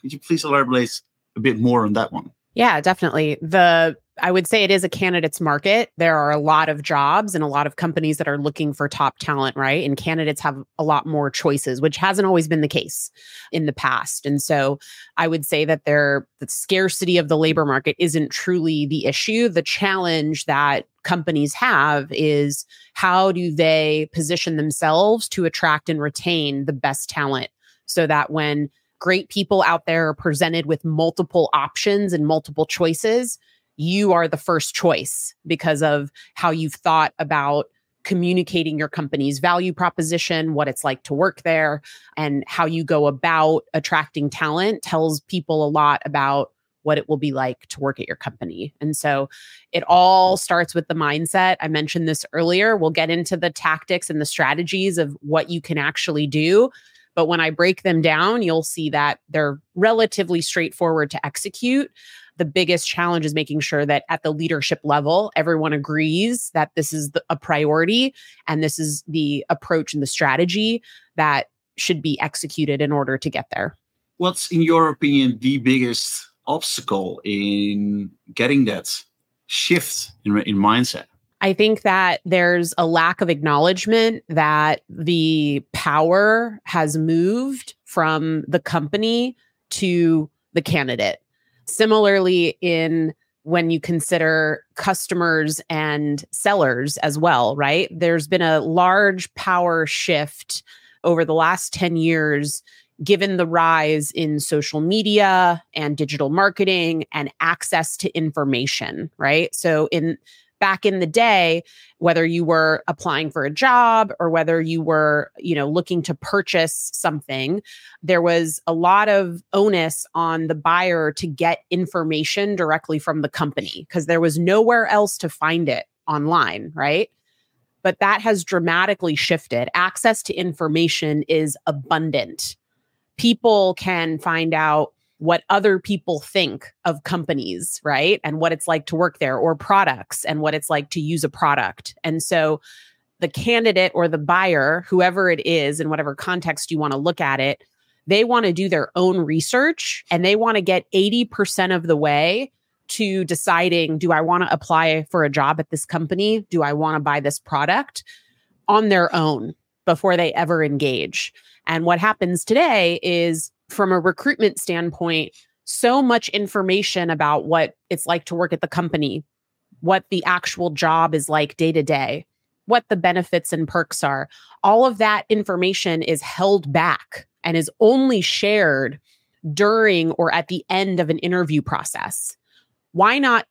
Could 0.00 0.12
you 0.12 0.18
please 0.18 0.44
elaborate 0.44 1.00
a 1.36 1.40
bit 1.40 1.58
more 1.58 1.84
on 1.84 1.92
that 1.94 2.12
one? 2.12 2.30
Yeah, 2.54 2.80
definitely. 2.80 3.36
The 3.42 3.96
I 4.22 4.32
would 4.32 4.46
say 4.46 4.64
it 4.64 4.70
is 4.70 4.82
a 4.82 4.88
candidates 4.88 5.40
market. 5.40 5.90
There 5.98 6.16
are 6.16 6.30
a 6.30 6.38
lot 6.38 6.68
of 6.68 6.82
jobs 6.82 7.34
and 7.34 7.44
a 7.44 7.48
lot 7.48 7.66
of 7.66 7.76
companies 7.76 8.16
that 8.16 8.28
are 8.28 8.38
looking 8.38 8.72
for 8.72 8.88
top 8.88 9.18
talent, 9.18 9.56
right? 9.56 9.84
And 9.84 9.96
candidates 9.96 10.40
have 10.40 10.56
a 10.78 10.84
lot 10.84 11.04
more 11.04 11.30
choices, 11.30 11.80
which 11.82 11.98
hasn't 11.98 12.26
always 12.26 12.48
been 12.48 12.62
the 12.62 12.68
case 12.68 13.10
in 13.52 13.66
the 13.66 13.74
past. 13.74 14.24
And 14.24 14.40
so 14.40 14.78
I 15.18 15.28
would 15.28 15.44
say 15.44 15.66
that 15.66 15.84
there 15.84 16.26
the 16.40 16.48
scarcity 16.48 17.18
of 17.18 17.28
the 17.28 17.36
labor 17.36 17.66
market 17.66 17.94
isn't 17.98 18.30
truly 18.30 18.86
the 18.86 19.04
issue. 19.04 19.48
The 19.48 19.62
challenge 19.62 20.46
that 20.46 20.86
companies 21.02 21.52
have 21.54 22.10
is 22.10 22.64
how 22.94 23.32
do 23.32 23.54
they 23.54 24.08
position 24.12 24.56
themselves 24.56 25.28
to 25.30 25.44
attract 25.44 25.90
and 25.90 26.00
retain 26.00 26.64
the 26.64 26.72
best 26.72 27.10
talent 27.10 27.48
so 27.84 28.06
that 28.06 28.30
when 28.30 28.70
great 28.98 29.28
people 29.28 29.62
out 29.62 29.84
there 29.86 30.08
are 30.08 30.14
presented 30.14 30.66
with 30.66 30.84
multiple 30.84 31.50
options 31.52 32.12
and 32.12 32.26
multiple 32.26 32.64
choices 32.64 33.38
you 33.76 34.12
are 34.12 34.28
the 34.28 34.36
first 34.36 34.74
choice 34.74 35.34
because 35.46 35.82
of 35.82 36.10
how 36.34 36.50
you've 36.50 36.74
thought 36.74 37.14
about 37.18 37.66
communicating 38.04 38.78
your 38.78 38.88
company's 38.88 39.40
value 39.40 39.72
proposition, 39.72 40.54
what 40.54 40.68
it's 40.68 40.84
like 40.84 41.02
to 41.02 41.12
work 41.12 41.42
there, 41.42 41.82
and 42.16 42.44
how 42.46 42.64
you 42.64 42.84
go 42.84 43.08
about 43.08 43.64
attracting 43.74 44.30
talent 44.30 44.80
tells 44.82 45.20
people 45.22 45.66
a 45.66 45.68
lot 45.68 46.00
about 46.06 46.52
what 46.84 46.98
it 46.98 47.08
will 47.08 47.16
be 47.16 47.32
like 47.32 47.66
to 47.66 47.80
work 47.80 47.98
at 47.98 48.06
your 48.06 48.16
company. 48.16 48.72
And 48.80 48.96
so 48.96 49.28
it 49.72 49.82
all 49.88 50.36
starts 50.36 50.72
with 50.72 50.86
the 50.86 50.94
mindset. 50.94 51.56
I 51.60 51.66
mentioned 51.66 52.08
this 52.08 52.24
earlier. 52.32 52.76
We'll 52.76 52.92
get 52.92 53.10
into 53.10 53.36
the 53.36 53.50
tactics 53.50 54.08
and 54.08 54.20
the 54.20 54.24
strategies 54.24 54.96
of 54.96 55.16
what 55.20 55.50
you 55.50 55.60
can 55.60 55.78
actually 55.78 56.28
do. 56.28 56.70
But 57.16 57.26
when 57.26 57.40
I 57.40 57.50
break 57.50 57.82
them 57.82 58.00
down, 58.00 58.42
you'll 58.42 58.62
see 58.62 58.90
that 58.90 59.18
they're 59.28 59.58
relatively 59.74 60.40
straightforward 60.40 61.10
to 61.10 61.26
execute 61.26 61.90
the 62.36 62.44
biggest 62.44 62.86
challenge 62.86 63.24
is 63.24 63.34
making 63.34 63.60
sure 63.60 63.86
that 63.86 64.04
at 64.08 64.22
the 64.22 64.32
leadership 64.32 64.80
level, 64.84 65.32
everyone 65.36 65.72
agrees 65.72 66.50
that 66.54 66.70
this 66.74 66.92
is 66.92 67.10
the, 67.10 67.24
a 67.30 67.36
priority 67.36 68.14
and 68.46 68.62
this 68.62 68.78
is 68.78 69.02
the 69.08 69.44
approach 69.48 69.94
and 69.94 70.02
the 70.02 70.06
strategy 70.06 70.82
that 71.16 71.46
should 71.76 72.02
be 72.02 72.20
executed 72.20 72.80
in 72.80 72.92
order 72.92 73.18
to 73.18 73.30
get 73.30 73.46
there. 73.54 73.76
What's, 74.18 74.50
in 74.50 74.62
your 74.62 74.88
opinion, 74.88 75.38
the 75.40 75.58
biggest 75.58 76.28
obstacle 76.46 77.20
in 77.24 78.10
getting 78.34 78.64
that 78.66 79.02
shift 79.46 80.12
in, 80.24 80.38
in 80.38 80.56
mindset? 80.56 81.04
I 81.46 81.52
think 81.52 81.82
that 81.82 82.22
there's 82.24 82.74
a 82.76 82.84
lack 82.84 83.20
of 83.20 83.30
acknowledgement 83.30 84.24
that 84.28 84.80
the 84.88 85.62
power 85.72 86.58
has 86.64 86.96
moved 86.96 87.76
from 87.84 88.42
the 88.48 88.58
company 88.58 89.36
to 89.70 90.28
the 90.54 90.60
candidate. 90.60 91.18
Similarly, 91.66 92.58
in 92.62 93.14
when 93.44 93.70
you 93.70 93.78
consider 93.78 94.64
customers 94.74 95.60
and 95.70 96.24
sellers 96.32 96.96
as 96.96 97.16
well, 97.16 97.54
right? 97.54 97.88
There's 97.92 98.26
been 98.26 98.42
a 98.42 98.58
large 98.58 99.32
power 99.36 99.86
shift 99.86 100.64
over 101.04 101.24
the 101.24 101.32
last 101.32 101.72
10 101.72 101.94
years, 101.94 102.64
given 103.04 103.36
the 103.36 103.46
rise 103.46 104.10
in 104.10 104.40
social 104.40 104.80
media 104.80 105.62
and 105.74 105.96
digital 105.96 106.28
marketing 106.28 107.04
and 107.12 107.32
access 107.38 107.96
to 107.98 108.10
information, 108.16 109.12
right? 109.16 109.54
So, 109.54 109.88
in 109.92 110.18
back 110.60 110.86
in 110.86 111.00
the 111.00 111.06
day 111.06 111.62
whether 111.98 112.24
you 112.24 112.44
were 112.44 112.82
applying 112.88 113.30
for 113.30 113.44
a 113.44 113.50
job 113.50 114.12
or 114.18 114.30
whether 114.30 114.60
you 114.60 114.80
were 114.80 115.30
you 115.38 115.54
know 115.54 115.68
looking 115.68 116.02
to 116.02 116.14
purchase 116.14 116.90
something 116.94 117.62
there 118.02 118.22
was 118.22 118.60
a 118.66 118.72
lot 118.72 119.08
of 119.08 119.42
onus 119.52 120.06
on 120.14 120.46
the 120.46 120.54
buyer 120.54 121.12
to 121.12 121.26
get 121.26 121.64
information 121.70 122.56
directly 122.56 122.98
from 122.98 123.22
the 123.22 123.28
company 123.28 123.86
because 123.88 124.06
there 124.06 124.20
was 124.20 124.38
nowhere 124.38 124.86
else 124.86 125.18
to 125.18 125.28
find 125.28 125.68
it 125.68 125.86
online 126.08 126.72
right? 126.74 127.10
But 127.82 128.00
that 128.00 128.20
has 128.20 128.44
dramatically 128.44 129.14
shifted. 129.14 129.68
Access 129.74 130.22
to 130.24 130.34
information 130.34 131.22
is 131.28 131.56
abundant. 131.66 132.56
People 133.16 133.74
can 133.74 134.18
find 134.18 134.52
out 134.54 134.92
what 135.18 135.44
other 135.48 135.78
people 135.78 136.20
think 136.20 136.72
of 136.84 137.04
companies, 137.04 137.80
right? 137.82 138.20
And 138.22 138.38
what 138.38 138.52
it's 138.52 138.68
like 138.68 138.86
to 138.86 138.96
work 138.96 139.18
there 139.18 139.38
or 139.38 139.54
products 139.54 140.24
and 140.24 140.40
what 140.40 140.54
it's 140.54 140.68
like 140.68 140.90
to 140.90 141.00
use 141.00 141.24
a 141.24 141.28
product. 141.28 141.94
And 142.04 142.22
so 142.22 142.60
the 143.20 143.28
candidate 143.28 143.92
or 143.94 144.08
the 144.08 144.18
buyer, 144.18 144.84
whoever 144.88 145.30
it 145.30 145.44
is, 145.46 145.80
in 145.80 145.88
whatever 145.88 146.14
context 146.14 146.70
you 146.70 146.78
want 146.78 146.92
to 146.92 146.98
look 146.98 147.20
at 147.20 147.40
it, 147.40 147.64
they 148.06 148.24
want 148.24 148.46
to 148.46 148.52
do 148.52 148.68
their 148.68 148.90
own 148.94 149.18
research 149.18 150.04
and 150.10 150.24
they 150.24 150.36
want 150.36 150.56
to 150.56 150.62
get 150.62 150.90
80% 150.92 151.74
of 151.74 151.84
the 151.84 151.96
way 151.96 152.52
to 152.88 153.24
deciding 153.24 153.98
do 153.98 154.12
I 154.12 154.20
want 154.20 154.44
to 154.44 154.52
apply 154.52 155.06
for 155.10 155.24
a 155.24 155.30
job 155.30 155.58
at 155.58 155.70
this 155.70 155.84
company? 155.84 156.46
Do 156.50 156.62
I 156.62 156.72
want 156.72 156.96
to 156.96 157.00
buy 157.00 157.20
this 157.20 157.38
product 157.38 158.04
on 158.68 158.90
their 158.90 159.14
own 159.14 159.54
before 159.86 160.16
they 160.16 160.32
ever 160.34 160.62
engage? 160.62 161.32
And 161.66 161.84
what 161.84 161.98
happens 161.98 162.44
today 162.44 163.00
is 163.02 163.50
from 163.68 163.92
a 163.92 164.00
recruitment 164.00 164.58
standpoint, 164.58 165.32
so 165.64 166.00
much 166.00 166.28
information 166.30 167.10
about 167.10 167.46
what 167.46 167.74
it's 167.90 168.06
like 168.06 168.24
to 168.26 168.34
work 168.34 168.52
at 168.52 168.60
the 168.60 168.68
company, 168.68 169.24
what 169.80 170.04
the 170.10 170.24
actual 170.24 170.70
job 170.70 171.14
is 171.14 171.28
like 171.28 171.56
day 171.56 171.72
to 171.72 171.82
day, 171.82 172.24
what 172.66 172.84
the 172.88 172.96
benefits 172.96 173.52
and 173.52 173.66
perks 173.66 174.04
are. 174.04 174.28
All 174.62 174.86
of 174.86 174.98
that 174.98 175.24
information 175.28 176.02
is 176.02 176.22
held 176.22 176.72
back 176.72 177.26
and 177.42 177.56
is 177.56 177.70
only 177.80 178.20
shared 178.20 179.00
during 179.52 180.12
or 180.12 180.32
at 180.32 180.48
the 180.48 180.64
end 180.70 181.00
of 181.00 181.10
an 181.10 181.18
interview 181.18 181.62
process. 181.62 182.36
Why 182.92 183.18
not 183.18 183.46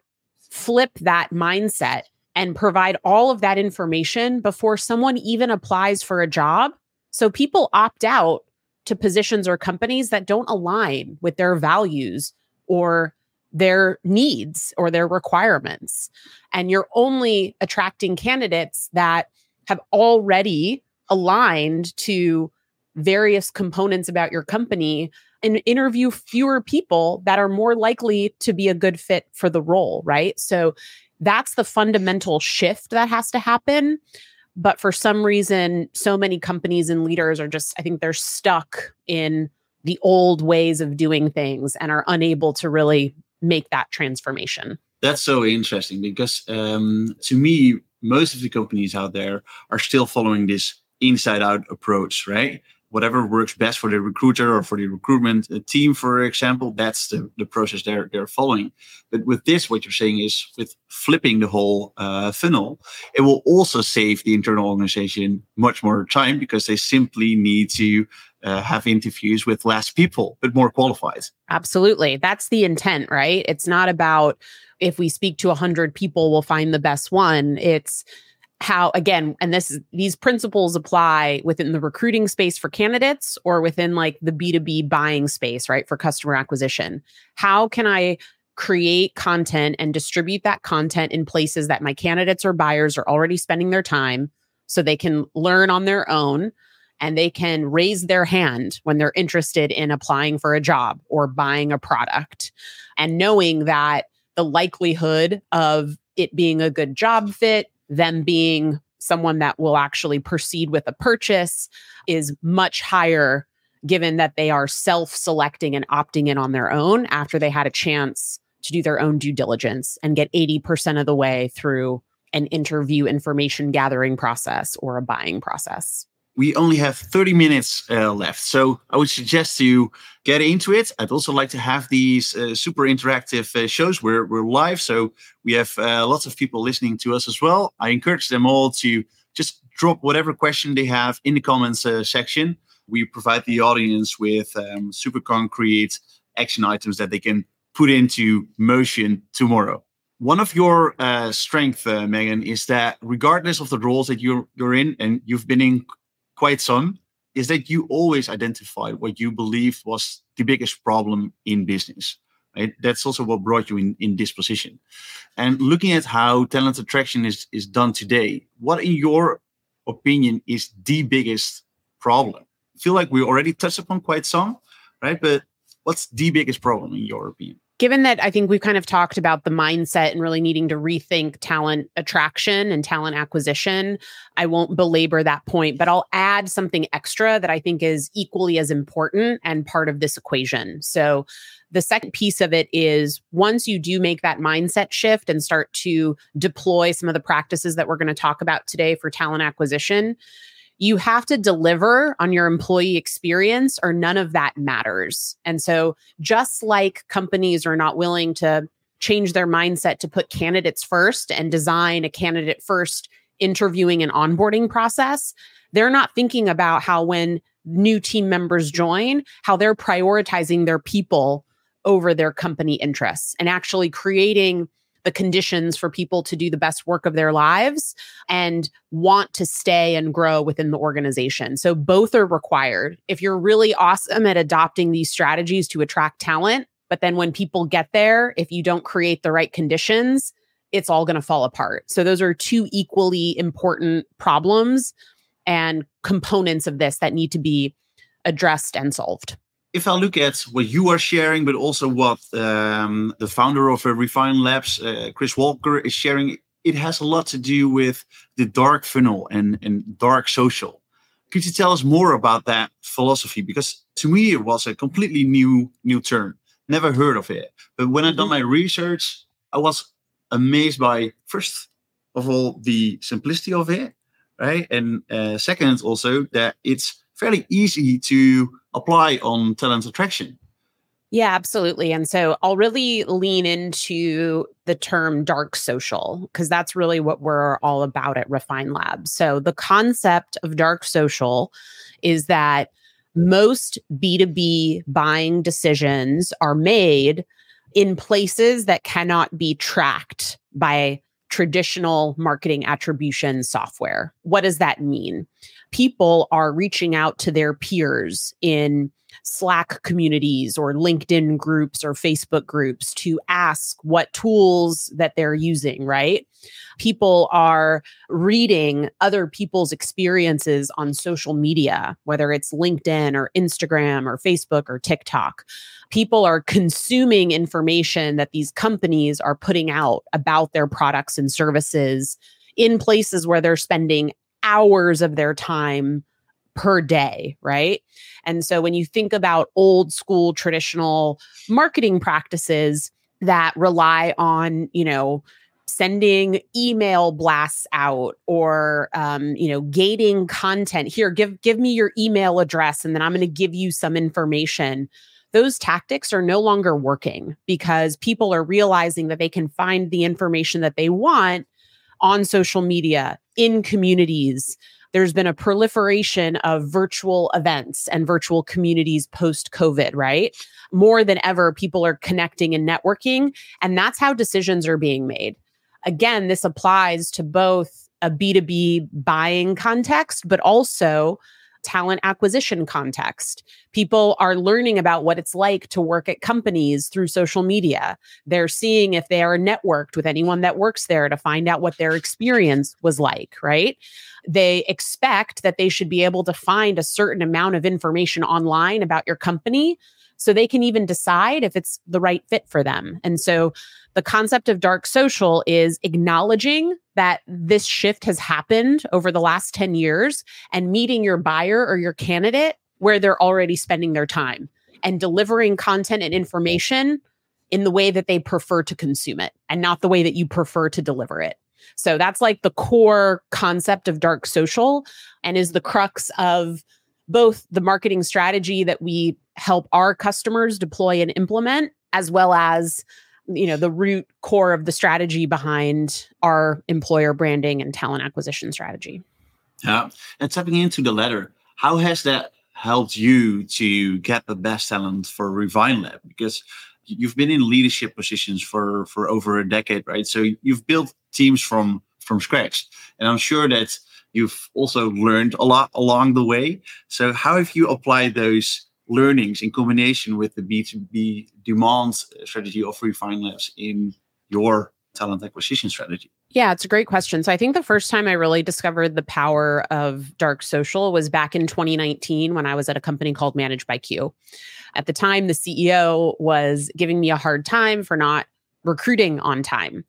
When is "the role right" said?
29.50-30.39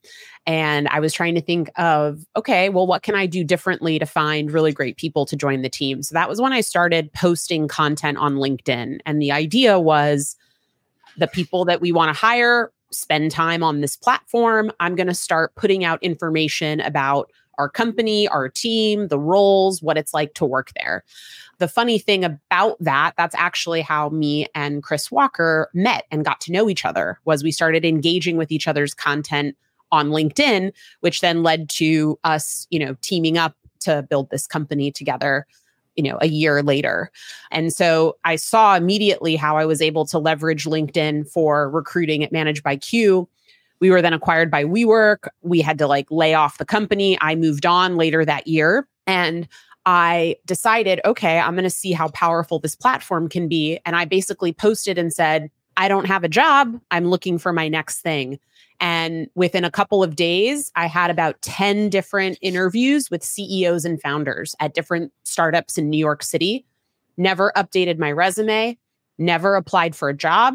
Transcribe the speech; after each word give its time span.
And 0.47 0.87
I 0.89 1.01
was 1.01 1.13
trying 1.13 1.35
to 1.35 1.41
think 1.41 1.71
of, 1.77 2.25
okay, 2.37 2.69
well, 2.69 2.87
what 2.87 3.03
can 3.03 3.17
I 3.17 3.27
do 3.27 3.43
differently 3.43 3.99
to 3.99 4.07
find 4.07 4.53
really 4.53 4.73
great 4.73 4.97
people 4.97 5.27
to 5.27 5.37
join 5.37 5.63
the 5.63 5.69
team? 5.69 6.03
So 6.03 6.13
that 6.15 6.29
was 6.29 6.41
when 6.41 6.53
I 6.53 6.61
started 6.61 7.13
posting 7.13 7.67
content 7.67 8.19
on 8.19 8.37
LinkedIn. 8.37 9.01
And 9.05 9.21
the 9.21 9.33
idea 9.33 9.81
was 9.81 10.37
the 11.17 11.27
people 11.27 11.65
that 11.65 11.81
we 11.81 11.91
want 11.91 12.15
to 12.15 12.21
hire 12.21 12.71
spend 12.93 13.31
time 13.31 13.63
on 13.63 13.81
this 13.81 13.97
platform. 13.97 14.71
I'm 14.81 14.95
going 14.95 15.09
to 15.09 15.15
start 15.15 15.55
putting 15.57 15.85
out 15.85 16.03
information 16.03 16.81
about 16.81 17.31
our 17.59 17.69
company, 17.69 18.29
our 18.29 18.49
team, 18.49 19.09
the 19.09 19.19
roles, 19.19 19.83
what 19.83 19.97
it's 19.97 20.15
like 20.15 20.35
to 20.35 20.45
work 20.45 20.71
there. 20.77 21.05
The 21.59 21.69
funny 21.69 21.99
thing 21.99 22.25
about 22.25 22.77
that, 22.81 23.15
that's 23.17 23.35
actually 23.35 23.81
how 23.81 24.11
me 24.11 24.47
and 24.55 24.83
Chris 24.83 25.11
Walker 25.11 25.71
met 25.73 26.05
and 26.11 26.25
got 26.25 26.41
to 26.43 26.53
know 26.53 26.69
each 26.69 26.85
other 26.85 27.19
was 27.25 27.43
we 27.43 27.53
started 27.53 27.85
engaging 27.85 28.37
with 28.37 28.53
each 28.53 28.69
other's 28.69 28.95
content 28.95 29.57
on 29.93 30.11
LinkedIn, 30.11 30.73
which 31.01 31.21
then 31.21 31.43
led 31.43 31.69
to 31.71 32.19
us, 32.25 32.67
you 32.71 32.79
know, 32.79 32.97
teaming 33.01 33.39
up 33.39 33.55
to 33.81 34.03
build 34.03 34.31
this 34.31 34.47
company 34.47 34.91
together 34.91 35.47
you 35.97 36.03
know 36.03 36.19
a 36.21 36.29
year 36.29 36.63
later 36.63 37.11
and 37.51 37.73
so 37.73 38.17
i 38.25 38.37
saw 38.37 38.77
immediately 38.77 39.35
how 39.35 39.57
i 39.57 39.65
was 39.65 39.81
able 39.81 40.05
to 40.05 40.19
leverage 40.19 40.65
linkedin 40.65 41.29
for 41.29 41.71
recruiting 41.71 42.23
at 42.23 42.33
managed 42.33 42.63
by 42.63 42.77
q 42.77 43.29
we 43.81 43.91
were 43.91 44.03
then 44.03 44.13
acquired 44.13 44.51
by 44.51 44.65
WeWork. 44.65 45.29
We 45.43 45.61
had 45.61 45.79
to 45.79 45.87
like 45.87 46.11
lay 46.11 46.35
off 46.35 46.59
the 46.59 46.65
company. 46.65 47.19
I 47.21 47.35
moved 47.35 47.67
on 47.67 47.97
later 47.97 48.25
that 48.25 48.47
year 48.47 48.89
and 49.07 49.49
I 49.85 50.37
decided, 50.47 51.01
okay, 51.05 51.39
I'm 51.39 51.55
going 51.55 51.65
to 51.65 51.71
see 51.71 51.93
how 51.93 52.09
powerful 52.09 52.59
this 52.59 52.75
platform 52.75 53.29
can 53.29 53.49
be. 53.49 53.79
And 53.87 53.95
I 53.95 54.05
basically 54.05 54.53
posted 54.53 54.99
and 54.99 55.13
said, 55.13 55.51
I 55.77 55.89
don't 55.89 56.07
have 56.07 56.25
a 56.25 56.29
job. 56.29 56.81
I'm 56.91 57.07
looking 57.07 57.39
for 57.39 57.53
my 57.53 57.69
next 57.69 58.01
thing. 58.01 58.41
And 58.81 59.29
within 59.35 59.65
a 59.65 59.71
couple 59.71 60.03
of 60.03 60.17
days, 60.17 60.71
I 60.75 60.87
had 60.87 61.11
about 61.11 61.41
10 61.43 61.89
different 61.89 62.39
interviews 62.43 63.11
with 63.11 63.23
CEOs 63.23 63.85
and 63.85 64.01
founders 64.01 64.55
at 64.61 64.75
different 64.75 65.13
startups 65.23 65.79
in 65.79 65.89
New 65.89 65.99
York 65.99 66.23
City. 66.23 66.67
Never 67.17 67.53
updated 67.57 67.99
my 67.99 68.13
resume, 68.13 68.77
never 69.19 69.55
applied 69.55 69.97
for 69.97 70.09
a 70.09 70.17
job, 70.17 70.55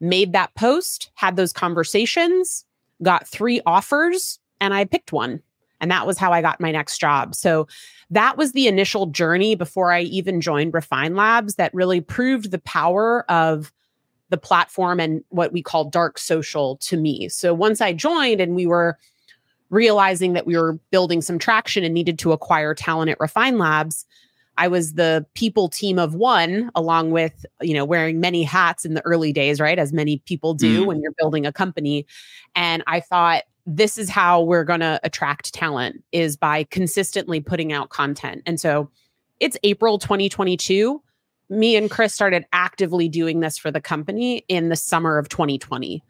made 0.00 0.32
that 0.32 0.54
post, 0.54 1.10
had 1.14 1.36
those 1.36 1.52
conversations, 1.52 2.64
got 3.02 3.26
three 3.26 3.60
offers, 3.66 4.38
and 4.60 4.74
I 4.74 4.84
picked 4.84 5.12
one. 5.12 5.42
And 5.80 5.90
that 5.90 6.06
was 6.06 6.18
how 6.18 6.32
I 6.32 6.42
got 6.42 6.60
my 6.60 6.72
next 6.72 6.98
job. 6.98 7.34
So 7.34 7.68
that 8.10 8.36
was 8.36 8.52
the 8.52 8.66
initial 8.66 9.06
journey 9.06 9.54
before 9.54 9.92
I 9.92 10.00
even 10.02 10.40
joined 10.40 10.74
Refine 10.74 11.14
Labs 11.14 11.54
that 11.54 11.74
really 11.74 12.00
proved 12.00 12.50
the 12.50 12.58
power 12.58 13.24
of 13.30 13.72
the 14.30 14.38
platform 14.38 15.00
and 15.00 15.22
what 15.28 15.52
we 15.52 15.62
call 15.62 15.84
dark 15.84 16.18
social 16.18 16.76
to 16.78 16.96
me. 16.96 17.28
So 17.28 17.54
once 17.54 17.80
I 17.80 17.92
joined 17.92 18.40
and 18.40 18.54
we 18.54 18.66
were 18.66 18.98
realizing 19.70 20.32
that 20.32 20.46
we 20.46 20.56
were 20.56 20.78
building 20.90 21.20
some 21.20 21.38
traction 21.38 21.84
and 21.84 21.94
needed 21.94 22.18
to 22.20 22.32
acquire 22.32 22.74
talent 22.74 23.10
at 23.10 23.20
Refine 23.20 23.58
Labs, 23.58 24.04
I 24.58 24.66
was 24.68 24.94
the 24.94 25.24
people 25.34 25.68
team 25.68 25.98
of 25.98 26.14
one, 26.14 26.70
along 26.74 27.12
with, 27.12 27.46
you 27.60 27.72
know, 27.72 27.84
wearing 27.84 28.18
many 28.18 28.42
hats 28.42 28.84
in 28.84 28.94
the 28.94 29.04
early 29.06 29.32
days, 29.32 29.60
right? 29.60 29.78
As 29.78 29.92
many 29.92 30.18
people 30.26 30.52
do 30.52 30.82
mm. 30.82 30.86
when 30.86 31.00
you're 31.00 31.14
building 31.16 31.46
a 31.46 31.52
company. 31.52 32.06
And 32.56 32.82
I 32.88 33.00
thought, 33.00 33.44
this 33.66 33.98
is 33.98 34.10
how 34.10 34.42
we're 34.42 34.64
going 34.64 34.80
to 34.80 34.98
attract 35.04 35.54
talent 35.54 36.02
is 36.10 36.36
by 36.36 36.64
consistently 36.64 37.38
putting 37.38 37.72
out 37.72 37.90
content. 37.90 38.42
And 38.46 38.58
so 38.58 38.90
it's 39.40 39.56
April 39.62 39.98
2022. 39.98 41.02
Me 41.50 41.76
and 41.76 41.90
Chris 41.90 42.12
started 42.12 42.44
actively 42.52 43.08
doing 43.08 43.40
this 43.40 43.58
for 43.58 43.70
the 43.70 43.80
company 43.80 44.38
in 44.48 44.70
the 44.70 44.76
summer 44.76 45.18
of 45.18 45.28
2020. 45.28 46.02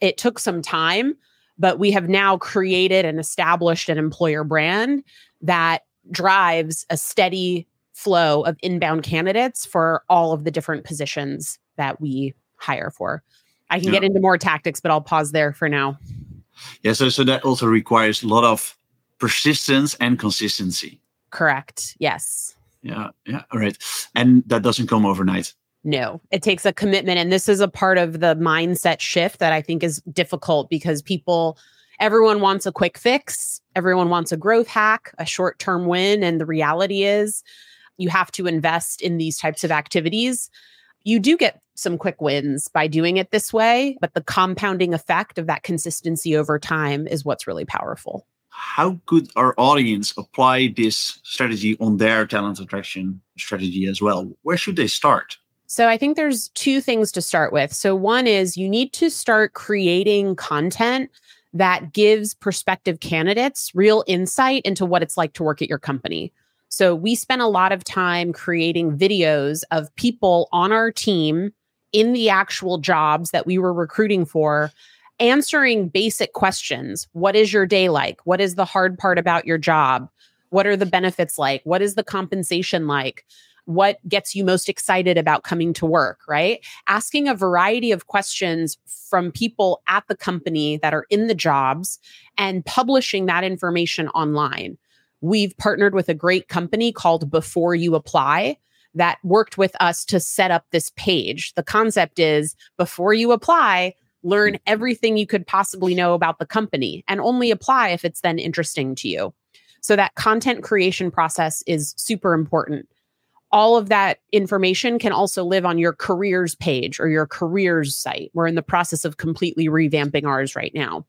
It 0.00 0.18
took 0.18 0.38
some 0.38 0.60
time, 0.60 1.16
but 1.58 1.78
we 1.78 1.92
have 1.92 2.08
now 2.08 2.36
created 2.36 3.04
and 3.06 3.18
established 3.18 3.88
an 3.88 3.98
employer 3.98 4.44
brand 4.44 5.02
that 5.40 5.84
drives 6.10 6.84
a 6.90 6.96
steady 6.96 7.66
flow 7.96 8.42
of 8.42 8.56
inbound 8.62 9.02
candidates 9.02 9.64
for 9.64 10.04
all 10.10 10.32
of 10.32 10.44
the 10.44 10.50
different 10.50 10.84
positions 10.84 11.58
that 11.76 11.98
we 11.98 12.34
hire 12.56 12.90
for. 12.90 13.22
I 13.70 13.78
can 13.80 13.86
yeah. 13.86 13.92
get 13.92 14.04
into 14.04 14.20
more 14.20 14.36
tactics, 14.36 14.80
but 14.80 14.90
I'll 14.90 15.00
pause 15.00 15.32
there 15.32 15.52
for 15.52 15.68
now. 15.68 15.98
Yeah, 16.82 16.92
so 16.92 17.08
so 17.08 17.24
that 17.24 17.42
also 17.44 17.66
requires 17.66 18.22
a 18.22 18.28
lot 18.28 18.44
of 18.44 18.76
persistence 19.18 19.94
and 19.94 20.18
consistency. 20.18 21.00
Correct. 21.30 21.96
Yes. 21.98 22.54
Yeah, 22.82 23.08
yeah, 23.26 23.42
all 23.50 23.58
right. 23.58 23.76
And 24.14 24.44
that 24.46 24.62
doesn't 24.62 24.86
come 24.88 25.04
overnight. 25.04 25.54
No, 25.82 26.20
it 26.30 26.42
takes 26.42 26.66
a 26.66 26.72
commitment 26.72 27.18
and 27.18 27.32
this 27.32 27.48
is 27.48 27.60
a 27.60 27.68
part 27.68 27.96
of 27.96 28.20
the 28.20 28.36
mindset 28.36 29.00
shift 29.00 29.38
that 29.38 29.52
I 29.52 29.62
think 29.62 29.82
is 29.82 30.02
difficult 30.12 30.68
because 30.68 31.00
people 31.00 31.56
everyone 31.98 32.40
wants 32.40 32.66
a 32.66 32.72
quick 32.72 32.98
fix, 32.98 33.60
everyone 33.74 34.10
wants 34.10 34.32
a 34.32 34.36
growth 34.36 34.66
hack, 34.66 35.14
a 35.18 35.24
short-term 35.24 35.86
win 35.86 36.22
and 36.22 36.40
the 36.40 36.46
reality 36.46 37.04
is 37.04 37.42
you 37.98 38.08
have 38.08 38.30
to 38.32 38.46
invest 38.46 39.00
in 39.02 39.18
these 39.18 39.38
types 39.38 39.64
of 39.64 39.70
activities. 39.70 40.50
You 41.04 41.18
do 41.18 41.36
get 41.36 41.60
some 41.74 41.98
quick 41.98 42.20
wins 42.20 42.68
by 42.68 42.86
doing 42.86 43.16
it 43.16 43.30
this 43.30 43.52
way, 43.52 43.96
but 44.00 44.14
the 44.14 44.22
compounding 44.22 44.94
effect 44.94 45.38
of 45.38 45.46
that 45.46 45.62
consistency 45.62 46.36
over 46.36 46.58
time 46.58 47.06
is 47.06 47.24
what's 47.24 47.46
really 47.46 47.64
powerful. 47.64 48.26
How 48.48 48.98
could 49.06 49.30
our 49.36 49.54
audience 49.58 50.14
apply 50.16 50.74
this 50.76 51.20
strategy 51.22 51.76
on 51.78 51.98
their 51.98 52.26
talent 52.26 52.58
attraction 52.58 53.20
strategy 53.36 53.86
as 53.86 54.00
well? 54.00 54.32
Where 54.42 54.56
should 54.56 54.76
they 54.76 54.86
start? 54.86 55.36
So, 55.68 55.88
I 55.88 55.98
think 55.98 56.16
there's 56.16 56.48
two 56.50 56.80
things 56.80 57.12
to 57.12 57.20
start 57.20 57.52
with. 57.52 57.72
So, 57.72 57.94
one 57.94 58.26
is 58.26 58.56
you 58.56 58.68
need 58.68 58.92
to 58.94 59.10
start 59.10 59.52
creating 59.52 60.36
content 60.36 61.10
that 61.52 61.92
gives 61.92 62.34
prospective 62.34 63.00
candidates 63.00 63.72
real 63.74 64.04
insight 64.06 64.62
into 64.64 64.86
what 64.86 65.02
it's 65.02 65.16
like 65.16 65.32
to 65.34 65.42
work 65.42 65.60
at 65.60 65.68
your 65.68 65.78
company. 65.78 66.32
So 66.76 66.94
we 66.94 67.14
spent 67.14 67.40
a 67.40 67.46
lot 67.46 67.72
of 67.72 67.84
time 67.84 68.34
creating 68.34 68.98
videos 68.98 69.62
of 69.70 69.94
people 69.96 70.46
on 70.52 70.72
our 70.72 70.92
team 70.92 71.54
in 71.92 72.12
the 72.12 72.28
actual 72.28 72.76
jobs 72.76 73.30
that 73.30 73.46
we 73.46 73.56
were 73.56 73.72
recruiting 73.72 74.26
for 74.26 74.70
answering 75.18 75.88
basic 75.88 76.34
questions. 76.34 77.08
What 77.12 77.34
is 77.34 77.50
your 77.50 77.64
day 77.64 77.88
like? 77.88 78.20
What 78.24 78.42
is 78.42 78.56
the 78.56 78.66
hard 78.66 78.98
part 78.98 79.18
about 79.18 79.46
your 79.46 79.56
job? 79.56 80.10
What 80.50 80.66
are 80.66 80.76
the 80.76 80.84
benefits 80.84 81.38
like? 81.38 81.62
What 81.64 81.80
is 81.80 81.94
the 81.94 82.04
compensation 82.04 82.86
like? 82.86 83.24
What 83.64 83.96
gets 84.06 84.34
you 84.34 84.44
most 84.44 84.68
excited 84.68 85.16
about 85.16 85.44
coming 85.44 85.72
to 85.72 85.86
work, 85.86 86.20
right? 86.28 86.62
Asking 86.88 87.26
a 87.26 87.34
variety 87.34 87.90
of 87.90 88.06
questions 88.06 88.76
from 89.08 89.32
people 89.32 89.80
at 89.88 90.06
the 90.08 90.14
company 90.14 90.76
that 90.82 90.92
are 90.92 91.06
in 91.08 91.26
the 91.26 91.34
jobs 91.34 91.98
and 92.36 92.66
publishing 92.66 93.24
that 93.26 93.44
information 93.44 94.10
online. 94.10 94.76
We've 95.20 95.56
partnered 95.58 95.94
with 95.94 96.08
a 96.08 96.14
great 96.14 96.48
company 96.48 96.92
called 96.92 97.30
Before 97.30 97.74
You 97.74 97.94
Apply 97.94 98.58
that 98.94 99.18
worked 99.22 99.58
with 99.58 99.76
us 99.80 100.04
to 100.06 100.18
set 100.20 100.50
up 100.50 100.64
this 100.70 100.90
page. 100.96 101.52
The 101.54 101.62
concept 101.62 102.18
is 102.18 102.54
before 102.78 103.12
you 103.12 103.32
apply, 103.32 103.94
learn 104.22 104.54
mm. 104.54 104.60
everything 104.66 105.16
you 105.16 105.26
could 105.26 105.46
possibly 105.46 105.94
know 105.94 106.14
about 106.14 106.38
the 106.38 106.46
company 106.46 107.04
and 107.06 107.20
only 107.20 107.50
apply 107.50 107.90
if 107.90 108.04
it's 108.04 108.22
then 108.22 108.38
interesting 108.38 108.94
to 108.96 109.08
you. 109.08 109.34
So 109.82 109.96
that 109.96 110.14
content 110.14 110.62
creation 110.64 111.10
process 111.10 111.62
is 111.66 111.94
super 111.96 112.32
important. 112.32 112.88
all 113.52 113.76
of 113.76 113.88
that 113.88 114.18
information 114.32 114.98
can 114.98 115.12
also 115.12 115.44
live 115.44 115.64
on 115.64 115.78
your 115.78 115.92
careers 115.92 116.54
page 116.56 116.98
or 116.98 117.08
your 117.08 117.26
careers 117.26 117.96
site. 117.96 118.30
We're 118.34 118.46
in 118.46 118.54
the 118.54 118.62
process 118.62 119.04
of 119.04 119.16
completely 119.16 119.68
revamping 119.68 120.26
ours 120.26 120.56
right 120.56 120.72
now. 120.74 121.06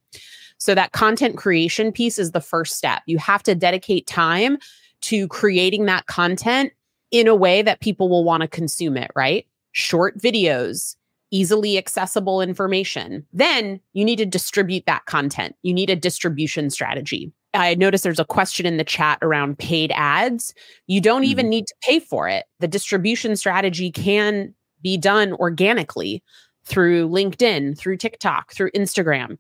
So, 0.58 0.76
that 0.76 0.92
content 0.92 1.38
creation 1.38 1.92
piece 1.92 2.18
is 2.18 2.32
the 2.32 2.42
first 2.42 2.76
step. 2.76 3.04
You 3.06 3.18
have 3.20 3.44
to 3.44 3.56
dedicate 3.56 4.08
time 4.08 4.58
to 5.02 5.28
creating 5.28 5.86
that 5.86 6.08
content 6.08 6.74
in 7.12 7.28
a 7.28 7.36
way 7.36 7.62
that 7.62 7.80
people 7.80 8.10
will 8.10 8.24
want 8.24 8.42
to 8.42 8.48
consume 8.48 8.98
it, 8.98 9.12
right? 9.16 9.46
Short 9.72 10.18
videos, 10.18 10.96
easily 11.32 11.78
accessible 11.78 12.42
information. 12.42 13.26
Then 13.32 13.80
you 13.94 14.04
need 14.04 14.18
to 14.18 14.26
distribute 14.26 14.86
that 14.86 15.06
content. 15.06 15.56
You 15.62 15.74
need 15.74 15.90
a 15.90 15.96
distribution 15.96 16.70
strategy. 16.70 17.32
I 17.54 17.76
noticed 17.76 18.04
there's 18.04 18.20
a 18.20 18.26
question 18.26 18.66
in 18.66 18.78
the 18.78 18.84
chat 18.84 19.20
around 19.22 19.58
paid 19.58 19.92
ads. 19.96 20.54
You 20.88 21.02
don't 21.02 21.24
mm-hmm. 21.24 21.32
even 21.32 21.50
need 21.50 21.68
to 21.68 21.76
pay 21.82 22.00
for 22.00 22.28
it. 22.28 22.46
The 22.60 22.68
distribution 22.68 23.36
strategy 23.36 23.92
can 23.92 24.54
be 24.82 24.98
done 24.98 25.34
organically 25.34 26.24
through 26.66 27.10
LinkedIn, 27.10 27.78
through 27.78 27.98
TikTok, 27.98 28.54
through 28.54 28.72
Instagram. 28.72 29.38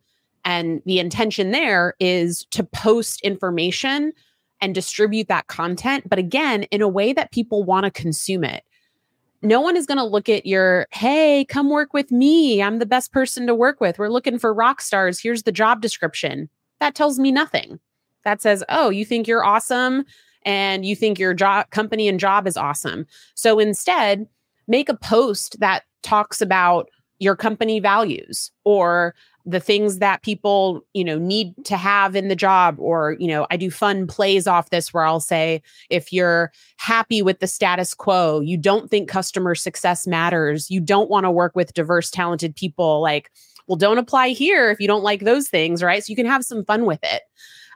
And 0.48 0.82
the 0.86 1.00
intention 1.00 1.52
there 1.52 1.94
is 2.00 2.46
to 2.52 2.64
post 2.64 3.20
information 3.20 4.14
and 4.62 4.74
distribute 4.74 5.28
that 5.28 5.48
content, 5.48 6.10
but 6.10 6.18
again, 6.18 6.64
in 6.64 6.82
a 6.82 6.88
way 6.88 7.12
that 7.12 7.34
people 7.34 7.66
want 7.66 7.84
to 7.84 7.92
consume 7.92 8.46
it. 8.46 8.64
No 9.42 9.60
one 9.60 9.76
is 9.76 9.86
going 9.86 9.98
to 9.98 10.06
look 10.06 10.30
at 10.30 10.46
your, 10.46 10.88
hey, 10.92 11.44
come 11.50 11.70
work 11.70 11.94
with 11.94 12.14
me. 12.14 12.64
I'm 12.64 12.80
the 12.80 12.86
best 12.86 13.12
person 13.12 13.46
to 13.46 13.54
work 13.54 13.82
with. 13.82 14.00
We're 14.00 14.08
looking 14.08 14.40
for 14.40 14.54
rock 14.54 14.80
stars. 14.80 15.20
Here's 15.20 15.44
the 15.44 15.52
job 15.52 15.82
description. 15.82 16.50
That 16.80 16.96
tells 16.96 17.20
me 17.20 17.30
nothing 17.30 17.78
that 18.24 18.42
says, 18.42 18.64
oh, 18.70 18.90
you 18.90 19.04
think 19.04 19.28
you're 19.28 19.44
awesome 19.44 20.06
and 20.44 20.86
you 20.86 20.96
think 20.96 21.20
your 21.20 21.34
job 21.34 21.72
company 21.72 22.08
and 22.08 22.22
job 22.22 22.48
is 22.48 22.56
awesome. 22.56 23.06
So 23.36 23.60
instead, 23.60 24.26
make 24.66 24.88
a 24.88 24.96
post 24.96 25.60
that 25.60 25.84
talks 26.04 26.40
about 26.42 26.88
your 27.20 27.36
company 27.36 27.82
values 27.82 28.50
or 28.64 29.14
the 29.50 29.60
things 29.60 30.00
that 30.00 30.22
people 30.22 30.82
you 30.94 31.04
know 31.04 31.18
need 31.18 31.54
to 31.64 31.78
have 31.78 32.16
in 32.16 32.28
the 32.28 32.36
job 32.36 32.76
or 32.80 33.16
you 33.18 33.28
know 33.28 33.48
i 33.50 33.56
do 33.56 33.72
fun 33.72 34.06
plays 34.06 34.46
off 34.46 34.70
this 34.70 34.94
where 34.94 35.06
i'll 35.06 35.22
say 35.22 35.62
if 35.90 36.12
you're 36.12 36.52
happy 36.76 37.22
with 37.22 37.40
the 37.40 37.48
status 37.48 37.94
quo 37.94 38.42
you 38.42 38.58
don't 38.58 38.92
think 38.92 39.08
customer 39.08 39.56
success 39.56 40.06
matters 40.06 40.70
you 40.70 40.82
don't 40.82 41.10
want 41.10 41.24
to 41.24 41.32
work 41.32 41.56
with 41.56 41.74
diverse 41.74 42.12
talented 42.12 42.56
people 42.56 43.02
like 43.02 43.32
well 43.68 43.78
don't 43.78 43.98
apply 43.98 44.30
here 44.30 44.70
if 44.70 44.80
you 44.80 44.88
don't 44.88 45.04
like 45.04 45.22
those 45.22 45.48
things 45.48 45.82
right? 45.82 46.04
So 46.04 46.12
you 46.12 46.16
can 46.16 46.26
have 46.26 46.44
some 46.44 46.66
fun 46.66 46.86
with 46.86 47.00
it. 47.04 47.24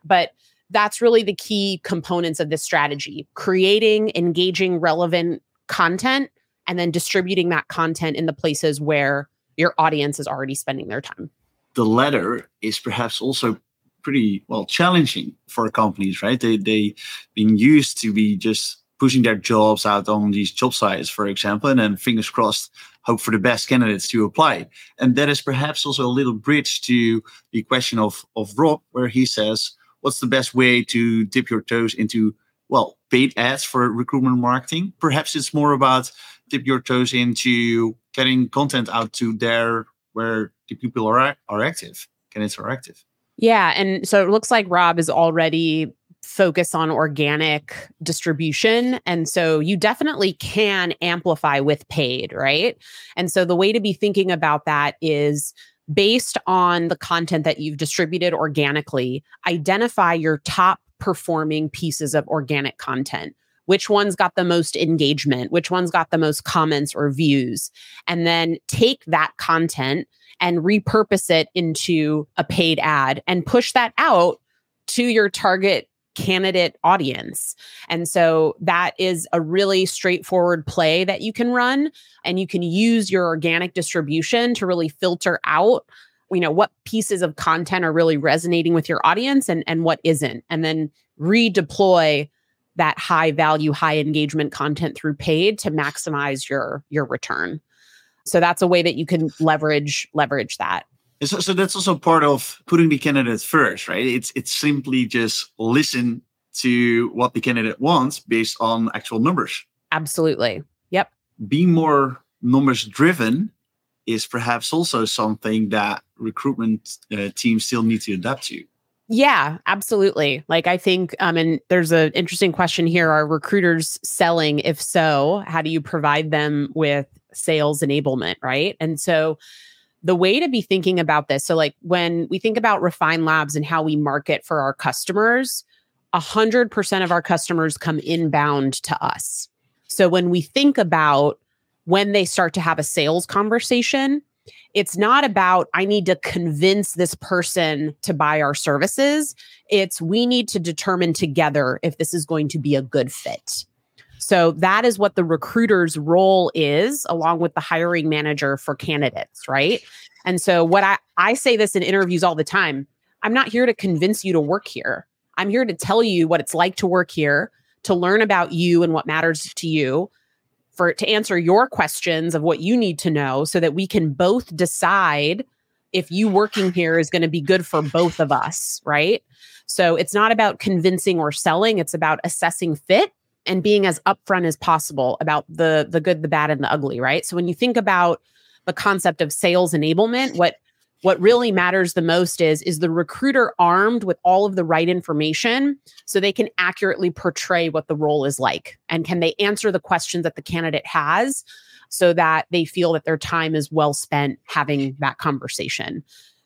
But 0.04 0.32
that's 0.70 1.02
really 1.02 1.24
the 1.24 1.36
key 1.36 1.82
components 1.84 2.40
of 2.40 2.50
this 2.50 2.64
strategy 2.64 3.28
creating 3.34 4.12
engaging 4.16 4.80
relevant 4.80 5.42
content 5.68 6.30
and 6.68 6.78
then 6.78 6.92
distributing 6.92 7.50
that 7.50 7.68
content 7.68 8.16
in 8.16 8.26
the 8.26 8.34
places 8.34 8.80
where 8.80 9.30
your 9.58 9.74
audience 9.78 10.20
is 10.20 10.28
already 10.28 10.56
spending 10.56 10.88
their 10.88 11.02
time 11.02 11.30
the 11.76 11.86
latter 11.86 12.50
is 12.62 12.80
perhaps 12.80 13.22
also 13.22 13.58
pretty 14.04 14.44
well 14.48 14.66
challenging 14.66 15.36
for 15.48 15.70
companies 15.70 16.22
right? 16.22 16.40
They 16.40 16.58
they've 16.58 16.96
been 17.36 17.58
used 17.58 18.02
to 18.02 18.14
be 18.14 18.36
just 18.36 18.78
pushing 19.00 19.24
their 19.24 19.36
jobs 19.36 19.86
out 19.86 20.08
on 20.10 20.32
these 20.32 20.52
job 20.52 20.74
sites 20.74 21.10
for 21.10 21.28
example 21.28 21.70
and 21.70 21.80
then 21.80 21.98
fingers 21.98 22.30
crossed 22.30 22.72
hope 23.04 23.20
for 23.20 23.32
the 23.32 23.40
best 23.40 23.68
candidates 23.68 24.08
to 24.08 24.26
apply. 24.26 24.68
And 25.00 25.16
that 25.16 25.30
is 25.30 25.42
perhaps 25.42 25.86
also 25.86 26.06
a 26.06 26.18
little 26.18 26.34
bridge 26.34 26.82
to 26.82 27.22
the 27.52 27.64
question 27.64 28.00
of 28.00 28.26
of 28.36 28.58
rob 28.58 28.82
where 28.92 29.08
he 29.08 29.26
says 29.26 29.72
what's 30.02 30.20
the 30.20 30.28
best 30.28 30.54
way 30.54 30.84
to 30.84 31.26
dip 31.26 31.50
your 31.50 31.62
toes 31.62 31.94
into 31.94 32.36
well 32.70 32.98
paid 33.10 33.34
ads 33.38 33.64
for 33.64 33.92
recruitment 33.92 34.38
marketing? 34.38 34.94
Perhaps 35.00 35.36
it's 35.36 35.54
more 35.54 35.74
about 35.74 36.12
dip 36.50 36.66
your 36.66 36.82
toes 36.82 37.14
into 37.14 37.96
getting 38.14 38.50
content 38.50 38.90
out 38.90 39.14
to 39.14 39.34
there 39.34 39.86
where 40.14 40.52
people 40.76 41.08
are 41.08 41.36
are 41.50 41.64
active 41.64 42.08
candidates 42.32 42.58
are 42.58 42.70
active 42.70 43.04
yeah 43.38 43.74
and 43.76 44.08
so 44.08 44.24
it 44.26 44.30
looks 44.30 44.52
like 44.52 44.66
rob 44.70 45.00
is 45.00 45.10
already 45.10 45.92
focused 46.24 46.76
on 46.76 46.92
organic 46.92 47.76
distribution 48.04 49.00
and 49.08 49.28
so 49.28 49.60
you 49.60 49.76
definitely 49.76 50.34
can 50.34 50.92
amplify 51.02 51.60
with 51.60 51.88
paid 51.90 52.32
right 52.32 52.78
and 53.18 53.32
so 53.32 53.44
the 53.44 53.56
way 53.56 53.72
to 53.72 53.80
be 53.80 53.92
thinking 53.92 54.32
about 54.32 54.66
that 54.66 54.96
is 55.02 55.54
based 55.94 56.38
on 56.48 56.88
the 56.88 56.98
content 56.98 57.44
that 57.44 57.60
you've 57.60 57.78
distributed 57.78 58.34
organically, 58.34 59.24
identify 59.48 60.14
your 60.14 60.40
top 60.40 60.80
performing 61.00 61.70
pieces 61.70 62.14
of 62.14 62.28
organic 62.28 62.78
content. 62.78 63.36
Which 63.66 63.90
one's 63.90 64.16
got 64.16 64.36
the 64.36 64.44
most 64.44 64.76
engagement? 64.76 65.52
Which 65.52 65.72
one's 65.72 65.92
got 65.92 66.10
the 66.10 66.18
most 66.18 66.44
comments 66.44 66.94
or 66.94 67.12
views? 67.12 67.72
And 68.08 68.26
then 68.28 68.58
take 68.68 69.04
that 69.08 69.32
content 69.38 70.08
and 70.42 70.60
repurpose 70.60 71.30
it 71.30 71.48
into 71.54 72.28
a 72.38 72.44
paid 72.44 72.80
ad 72.82 73.24
and 73.28 73.46
push 73.46 73.72
that 73.72 73.94
out 73.98 74.42
to 74.88 75.04
your 75.04 75.30
target 75.30 75.88
candidate 76.16 76.76
audience. 76.84 77.56
And 77.88 78.08
so 78.08 78.56
that 78.60 78.92
is 78.98 79.28
a 79.32 79.40
really 79.40 79.86
straightforward 79.86 80.66
play 80.66 81.06
that 81.06 81.22
you 81.22 81.32
can 81.32 81.52
run 81.52 81.92
and 82.26 82.40
you 82.40 82.48
can 82.48 82.62
use 82.62 83.10
your 83.10 83.26
organic 83.26 83.74
distribution 83.74 84.54
to 84.56 84.66
really 84.66 84.90
filter 84.90 85.40
out 85.46 85.86
you 86.34 86.40
know 86.40 86.52
what 86.52 86.72
pieces 86.86 87.22
of 87.22 87.36
content 87.36 87.84
are 87.84 87.92
really 87.92 88.16
resonating 88.16 88.74
with 88.74 88.88
your 88.88 89.02
audience 89.04 89.50
and 89.50 89.66
and 89.68 89.84
what 89.84 90.00
isn't 90.06 90.46
and 90.50 90.64
then 90.64 90.90
redeploy 91.20 92.30
that 92.78 92.98
high 92.98 93.32
value 93.32 93.74
high 93.74 93.98
engagement 93.98 94.52
content 94.52 94.96
through 94.96 95.14
paid 95.14 95.60
to 95.60 95.70
maximize 95.70 96.50
your 96.50 96.84
your 96.90 97.04
return 97.06 97.60
so 98.26 98.40
that's 98.40 98.62
a 98.62 98.68
way 98.68 98.82
that 98.82 98.96
you 98.96 99.06
can 99.06 99.30
leverage 99.40 100.08
leverage 100.14 100.58
that 100.58 100.86
so, 101.24 101.40
so 101.40 101.54
that's 101.54 101.76
also 101.76 101.96
part 101.96 102.24
of 102.24 102.62
putting 102.66 102.90
the 102.90 102.98
candidate 102.98 103.42
first, 103.42 103.88
right? 103.88 104.06
It's 104.06 104.32
it's 104.36 104.52
simply 104.52 105.06
just 105.06 105.52
listen 105.60 106.24
to 106.56 107.10
what 107.10 107.34
the 107.34 107.42
candidate 107.42 107.80
wants 107.80 108.20
based 108.20 108.58
on 108.60 108.90
actual 108.94 109.20
numbers. 109.20 109.64
Absolutely. 109.92 110.64
Yep. 110.90 111.12
Being 111.48 111.72
more 111.72 112.24
numbers 112.42 112.86
driven 112.86 113.52
is 114.08 114.26
perhaps 114.26 114.74
also 114.74 115.06
something 115.06 115.70
that 115.70 116.04
recruitment 116.18 116.98
uh, 117.12 117.30
teams 117.36 117.66
still 117.66 117.84
need 117.84 118.02
to 118.02 118.14
adapt 118.14 118.44
to. 118.44 118.64
Yeah, 119.14 119.58
absolutely. 119.68 120.42
Like 120.48 120.68
I 120.68 120.78
think 120.78 121.14
um 121.20 121.36
and 121.36 121.60
there's 121.68 121.92
an 121.92 122.12
interesting 122.14 122.54
question 122.54 122.88
here 122.88 123.10
are 123.12 123.28
recruiters 123.28 124.00
selling 124.04 124.60
if 124.60 124.82
so, 124.82 125.44
how 125.48 125.62
do 125.62 125.70
you 125.70 125.82
provide 125.82 126.32
them 126.32 126.70
with 126.76 127.08
sales 127.34 127.82
enablement, 127.82 128.36
right? 128.42 128.78
And 128.80 129.00
so 129.02 129.38
the 130.04 130.16
way 130.16 130.40
to 130.40 130.50
be 130.50 130.62
thinking 130.62 131.00
about 131.00 131.28
this 131.30 131.46
so 131.46 131.56
like 131.56 131.76
when 131.82 132.28
we 132.30 132.40
think 132.40 132.58
about 132.58 132.82
refine 132.82 133.26
labs 133.26 133.56
and 133.56 133.66
how 133.66 133.84
we 133.84 133.96
market 133.98 134.46
for 134.46 134.62
our 134.62 134.74
customers 134.74 135.64
100% 136.14 137.04
of 137.04 137.12
our 137.12 137.22
customers 137.22 137.78
come 137.78 138.00
inbound 138.00 138.76
to 138.84 139.04
us 139.06 139.50
so 139.88 140.10
when 140.10 140.30
we 140.30 140.42
think 140.42 140.78
about 140.78 141.40
when 141.86 142.14
they 142.14 142.26
start 142.26 142.54
to 142.54 142.62
have 142.62 142.80
a 142.80 142.84
sales 142.84 143.26
conversation 143.26 144.22
it's 144.74 144.98
not 144.98 145.24
about 145.24 145.68
i 145.74 145.86
need 145.86 146.06
to 146.06 146.16
convince 146.18 146.94
this 146.94 147.16
person 147.16 147.96
to 148.02 148.14
buy 148.14 148.42
our 148.42 148.54
services 148.54 149.36
it's 149.70 150.02
we 150.02 150.26
need 150.26 150.48
to 150.48 150.60
determine 150.60 151.14
together 151.14 151.80
if 151.84 151.98
this 151.98 152.14
is 152.14 152.26
going 152.26 152.48
to 152.48 152.60
be 152.60 152.76
a 152.76 152.82
good 152.82 153.12
fit 153.12 153.66
so 154.22 154.52
that 154.52 154.86
is 154.86 155.00
what 155.00 155.16
the 155.16 155.24
recruiter's 155.24 155.98
role 155.98 156.52
is, 156.54 157.08
along 157.10 157.40
with 157.40 157.56
the 157.56 157.60
hiring 157.60 158.08
manager 158.08 158.56
for 158.56 158.76
candidates, 158.76 159.48
right? 159.50 159.82
And 160.26 160.40
so 160.40 160.64
what 160.64 160.84
I, 160.84 161.00
I 161.18 161.34
say 161.34 161.58
this 161.58 161.76
in 161.76 161.82
interviews 161.82 162.24
all 162.24 162.36
the 162.36 162.44
time. 162.44 162.88
I'm 163.24 163.34
not 163.34 163.48
here 163.48 163.66
to 163.66 163.74
convince 163.74 164.24
you 164.24 164.32
to 164.34 164.40
work 164.40 164.68
here. 164.68 165.08
I'm 165.38 165.50
here 165.50 165.66
to 165.66 165.74
tell 165.74 166.04
you 166.04 166.28
what 166.28 166.40
it's 166.40 166.54
like 166.54 166.76
to 166.78 166.88
work 166.88 167.10
here, 167.10 167.52
to 167.84 167.96
learn 167.96 168.22
about 168.22 168.52
you 168.52 168.84
and 168.84 168.94
what 168.94 169.08
matters 169.08 169.54
to 169.56 169.68
you, 169.68 170.10
for 170.82 170.94
to 170.94 171.08
answer 171.08 171.38
your 171.38 171.68
questions 171.68 172.34
of 172.34 172.42
what 172.42 172.60
you 172.60 172.76
need 172.76 172.98
to 172.98 173.12
know 173.12 173.46
so 173.46 173.60
that 173.60 173.76
we 173.76 173.86
can 173.86 174.14
both 174.14 174.56
decide 174.56 175.46
if 175.94 176.10
you 176.10 176.28
working 176.28 176.74
here 176.74 176.98
is 176.98 177.12
going 177.12 177.22
to 177.22 177.28
be 177.28 177.40
good 177.40 177.68
for 177.68 177.84
both 177.84 178.20
of 178.20 178.32
us, 178.32 178.82
right? 178.84 179.22
So 179.68 179.96
it's 179.96 180.16
not 180.16 180.32
about 180.32 180.58
convincing 180.58 181.20
or 181.20 181.32
selling, 181.32 181.78
it's 181.78 181.94
about 181.94 182.20
assessing 182.24 182.76
fit 182.76 183.14
and 183.46 183.62
being 183.62 183.86
as 183.86 184.00
upfront 184.08 184.46
as 184.46 184.58
possible 184.58 185.18
about 185.22 185.46
the 185.48 185.86
the 185.88 186.02
good 186.02 186.24
the 186.24 186.28
bad 186.28 186.50
and 186.50 186.64
the 186.64 186.72
ugly 186.72 187.00
right 187.00 187.26
so 187.26 187.36
when 187.36 187.48
you 187.48 187.56
think 187.56 187.76
about 187.76 188.22
the 188.66 188.74
concept 188.74 189.20
of 189.20 189.34
sales 189.34 189.74
enablement 189.74 190.38
what 190.38 190.58
what 191.02 191.20
really 191.20 191.52
matters 191.52 191.94
the 191.94 192.02
most 192.02 192.42
is 192.42 192.62
is 192.64 192.80
the 192.80 192.90
recruiter 192.90 193.54
armed 193.58 194.04
with 194.04 194.18
all 194.24 194.46
of 194.46 194.56
the 194.56 194.64
right 194.64 194.90
information 194.90 195.78
so 196.06 196.20
they 196.20 196.32
can 196.32 196.50
accurately 196.58 197.10
portray 197.10 197.70
what 197.70 197.88
the 197.88 197.96
role 197.96 198.26
is 198.26 198.40
like 198.40 198.78
and 198.90 199.06
can 199.06 199.20
they 199.20 199.34
answer 199.40 199.72
the 199.72 199.80
questions 199.80 200.24
that 200.24 200.36
the 200.36 200.42
candidate 200.42 200.86
has 200.86 201.44
so 201.92 202.14
that 202.14 202.48
they 202.52 202.66
feel 202.66 202.94
that 202.94 203.04
their 203.04 203.18
time 203.18 203.54
is 203.54 203.72
well 203.72 203.94
spent 203.94 204.40
having 204.46 204.96
that 205.00 205.18
conversation. 205.18 206.04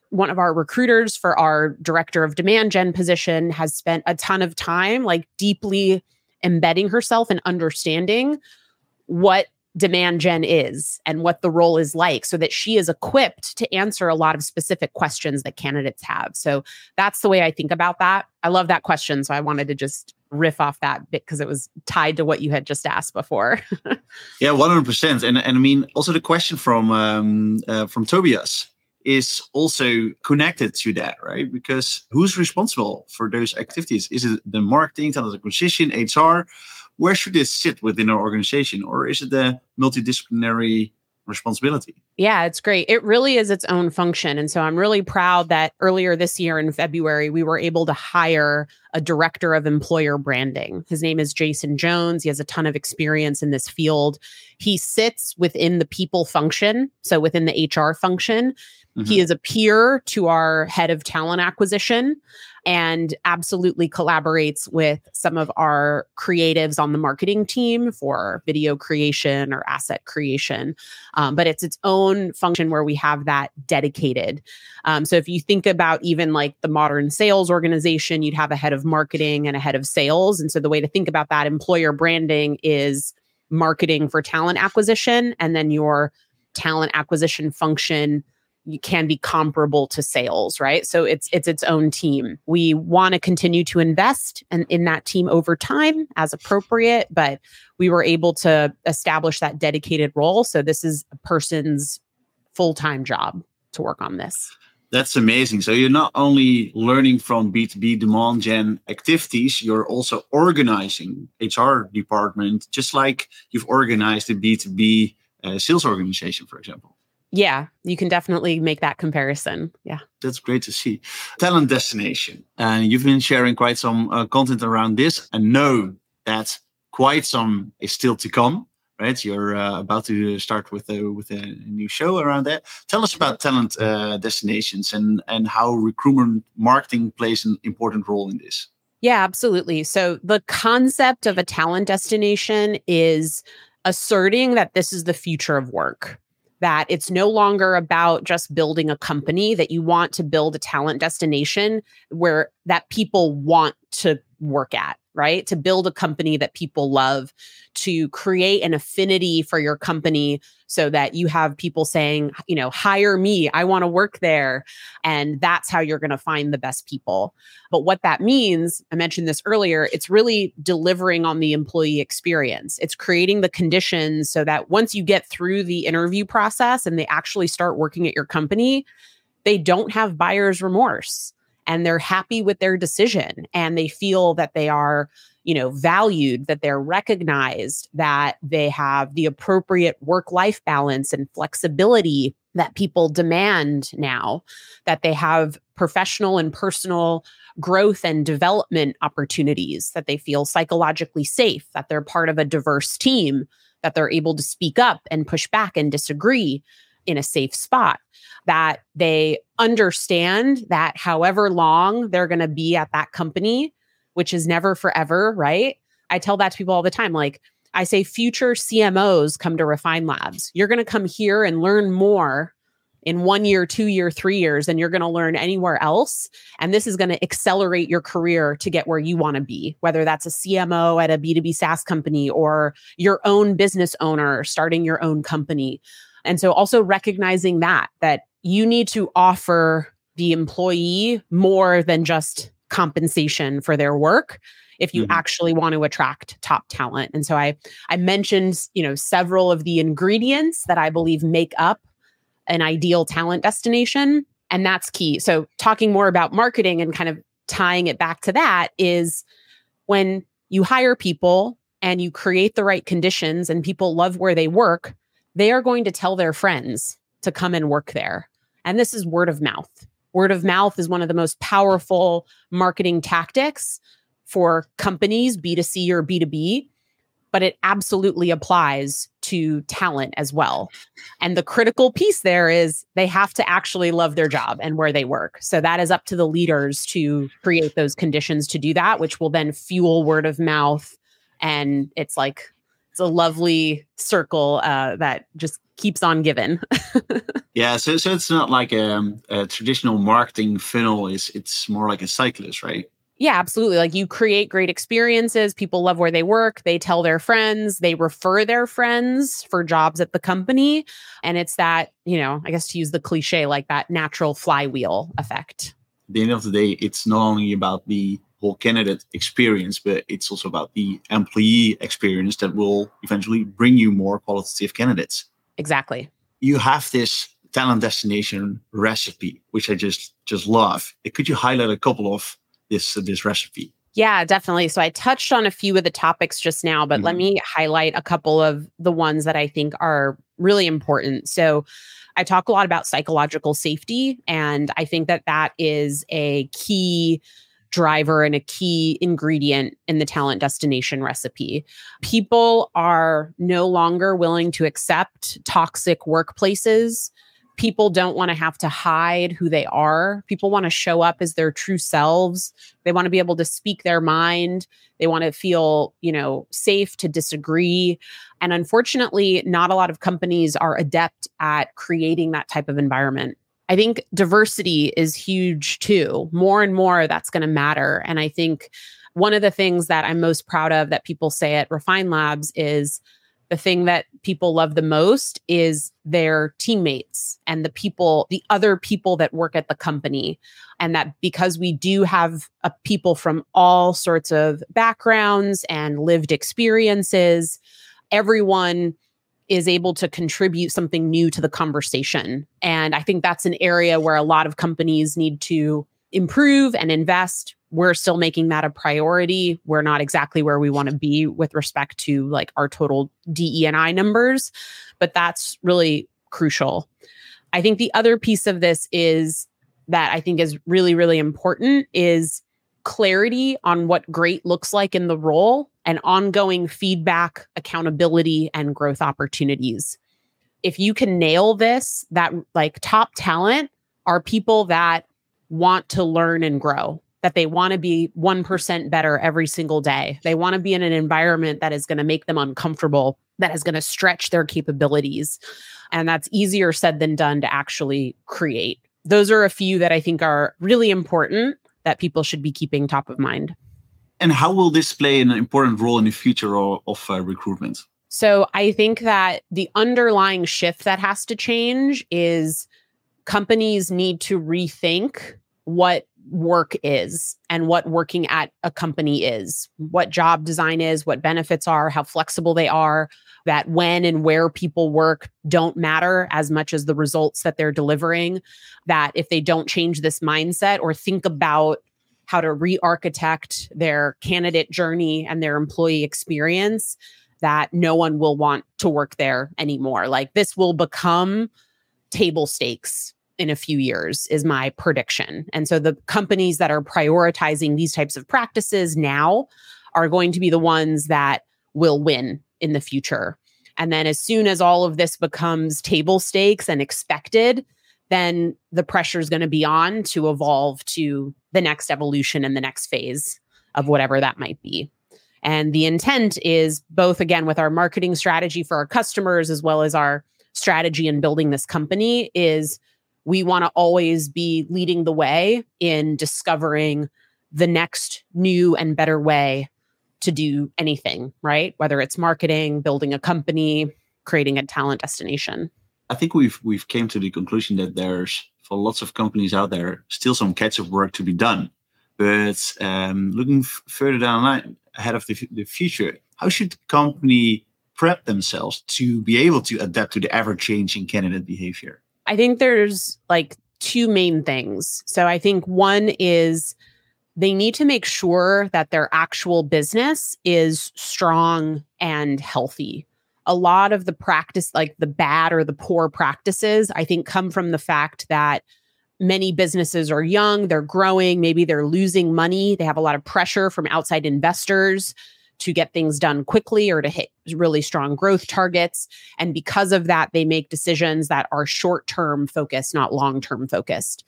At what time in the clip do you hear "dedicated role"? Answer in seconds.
99.60-100.44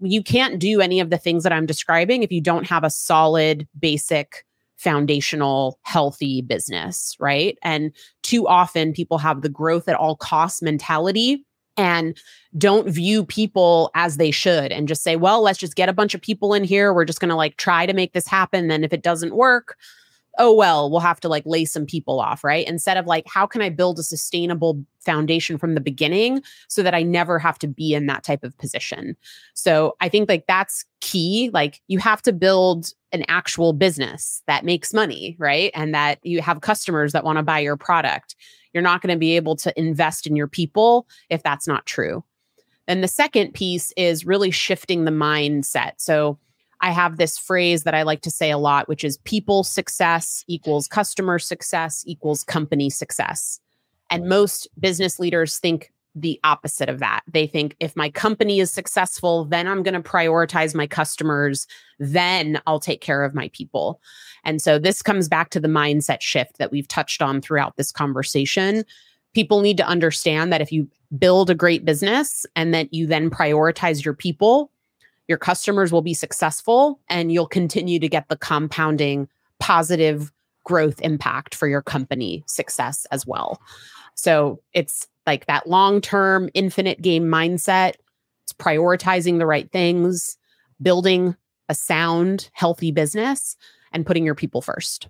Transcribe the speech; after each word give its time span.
You 0.00 0.22
can't 0.22 0.60
do 0.60 0.80
any 0.80 1.00
of 1.00 1.10
the 1.10 1.18
things 1.18 1.42
that 1.42 1.52
I'm 1.52 1.66
describing 1.66 2.22
if 2.22 2.30
you 2.30 2.40
don't 2.40 2.66
have 2.68 2.84
a 2.84 2.90
solid, 2.90 3.66
basic, 3.78 4.44
foundational, 4.76 5.80
healthy 5.82 6.40
business, 6.40 7.16
right? 7.18 7.58
And 7.62 7.92
too 8.28 8.46
often 8.46 8.92
people 8.92 9.16
have 9.16 9.40
the 9.40 9.48
growth 9.48 9.88
at 9.88 9.96
all 9.96 10.14
costs 10.14 10.60
mentality 10.60 11.46
and 11.78 12.20
don't 12.58 12.90
view 12.90 13.24
people 13.24 13.90
as 13.94 14.18
they 14.18 14.30
should 14.30 14.70
and 14.70 14.86
just 14.86 15.02
say, 15.02 15.16
well, 15.16 15.40
let's 15.40 15.58
just 15.58 15.76
get 15.76 15.88
a 15.88 15.94
bunch 15.94 16.14
of 16.14 16.20
people 16.20 16.52
in 16.52 16.62
here. 16.62 16.92
We're 16.92 17.06
just 17.06 17.20
going 17.20 17.30
to 17.30 17.34
like 17.34 17.56
try 17.56 17.86
to 17.86 17.94
make 17.94 18.12
this 18.12 18.26
happen. 18.26 18.68
Then 18.68 18.84
if 18.84 18.92
it 18.92 19.02
doesn't 19.02 19.34
work, 19.34 19.76
oh, 20.38 20.54
well, 20.54 20.90
we'll 20.90 21.00
have 21.00 21.20
to 21.20 21.28
like 21.28 21.42
lay 21.44 21.64
some 21.64 21.84
people 21.84 22.20
off, 22.20 22.44
right? 22.44 22.66
Instead 22.66 22.96
of 22.96 23.06
like, 23.06 23.26
how 23.26 23.46
can 23.46 23.60
I 23.60 23.68
build 23.68 23.98
a 23.98 24.02
sustainable 24.02 24.82
foundation 25.00 25.58
from 25.58 25.74
the 25.74 25.80
beginning 25.80 26.42
so 26.68 26.82
that 26.82 26.94
I 26.94 27.02
never 27.02 27.38
have 27.38 27.58
to 27.60 27.68
be 27.68 27.92
in 27.92 28.06
that 28.06 28.22
type 28.22 28.44
of 28.44 28.56
position? 28.58 29.16
So 29.54 29.96
I 30.00 30.08
think 30.08 30.28
like 30.28 30.46
that's 30.46 30.84
key. 31.00 31.50
Like 31.52 31.80
you 31.88 31.98
have 31.98 32.22
to 32.22 32.32
build 32.32 32.92
an 33.12 33.24
actual 33.28 33.72
business 33.72 34.42
that 34.46 34.64
makes 34.64 34.94
money, 34.94 35.36
right? 35.38 35.70
And 35.74 35.94
that 35.94 36.18
you 36.22 36.40
have 36.40 36.60
customers 36.60 37.12
that 37.12 37.24
want 37.24 37.38
to 37.38 37.42
buy 37.42 37.58
your 37.58 37.76
product. 37.76 38.36
You're 38.72 38.82
not 38.82 39.02
going 39.02 39.14
to 39.14 39.18
be 39.18 39.34
able 39.34 39.56
to 39.56 39.78
invest 39.78 40.26
in 40.26 40.36
your 40.36 40.48
people 40.48 41.08
if 41.30 41.42
that's 41.42 41.66
not 41.66 41.86
true. 41.86 42.22
And 42.86 43.02
the 43.02 43.08
second 43.08 43.52
piece 43.52 43.92
is 43.96 44.24
really 44.24 44.50
shifting 44.50 45.04
the 45.04 45.10
mindset. 45.10 45.92
So 45.98 46.38
I 46.80 46.92
have 46.92 47.16
this 47.16 47.36
phrase 47.36 47.82
that 47.82 47.94
I 47.94 48.02
like 48.02 48.22
to 48.22 48.30
say 48.30 48.50
a 48.50 48.58
lot, 48.58 48.88
which 48.88 49.04
is 49.04 49.18
people 49.18 49.64
success 49.64 50.44
equals 50.46 50.86
customer 50.86 51.38
success 51.38 52.04
equals 52.06 52.44
company 52.44 52.90
success. 52.90 53.60
And 54.10 54.28
most 54.28 54.68
business 54.78 55.18
leaders 55.18 55.58
think 55.58 55.92
the 56.14 56.40
opposite 56.44 56.88
of 56.88 56.98
that. 56.98 57.20
They 57.30 57.46
think 57.46 57.76
if 57.80 57.94
my 57.94 58.10
company 58.10 58.60
is 58.60 58.72
successful, 58.72 59.44
then 59.44 59.66
I'm 59.66 59.82
going 59.82 60.00
to 60.00 60.08
prioritize 60.08 60.74
my 60.74 60.86
customers, 60.86 61.66
then 61.98 62.60
I'll 62.66 62.80
take 62.80 63.00
care 63.00 63.24
of 63.24 63.34
my 63.34 63.48
people. 63.52 64.00
And 64.44 64.60
so 64.60 64.78
this 64.78 65.02
comes 65.02 65.28
back 65.28 65.50
to 65.50 65.60
the 65.60 65.68
mindset 65.68 66.20
shift 66.20 66.58
that 66.58 66.72
we've 66.72 66.88
touched 66.88 67.22
on 67.22 67.40
throughout 67.40 67.76
this 67.76 67.92
conversation. 67.92 68.84
People 69.34 69.60
need 69.60 69.76
to 69.76 69.86
understand 69.86 70.52
that 70.52 70.60
if 70.60 70.72
you 70.72 70.88
build 71.18 71.50
a 71.50 71.54
great 71.54 71.84
business 71.84 72.46
and 72.56 72.74
that 72.74 72.92
you 72.92 73.06
then 73.06 73.30
prioritize 73.30 74.04
your 74.04 74.14
people, 74.14 74.70
your 75.28 75.38
customers 75.38 75.92
will 75.92 76.02
be 76.02 76.14
successful 76.14 76.98
and 77.08 77.30
you'll 77.30 77.46
continue 77.46 78.00
to 78.00 78.08
get 78.08 78.28
the 78.28 78.36
compounding 78.36 79.28
positive 79.60 80.32
growth 80.64 81.00
impact 81.02 81.54
for 81.54 81.68
your 81.68 81.82
company 81.82 82.42
success 82.46 83.06
as 83.10 83.26
well. 83.26 83.60
So 84.14 84.60
it's 84.72 85.06
like 85.26 85.46
that 85.46 85.68
long 85.68 86.00
term 86.00 86.48
infinite 86.54 87.00
game 87.00 87.24
mindset. 87.24 87.94
It's 88.44 88.52
prioritizing 88.54 89.38
the 89.38 89.46
right 89.46 89.70
things, 89.70 90.36
building 90.80 91.36
a 91.68 91.74
sound, 91.74 92.48
healthy 92.54 92.90
business, 92.90 93.56
and 93.92 94.06
putting 94.06 94.24
your 94.24 94.34
people 94.34 94.62
first. 94.62 95.08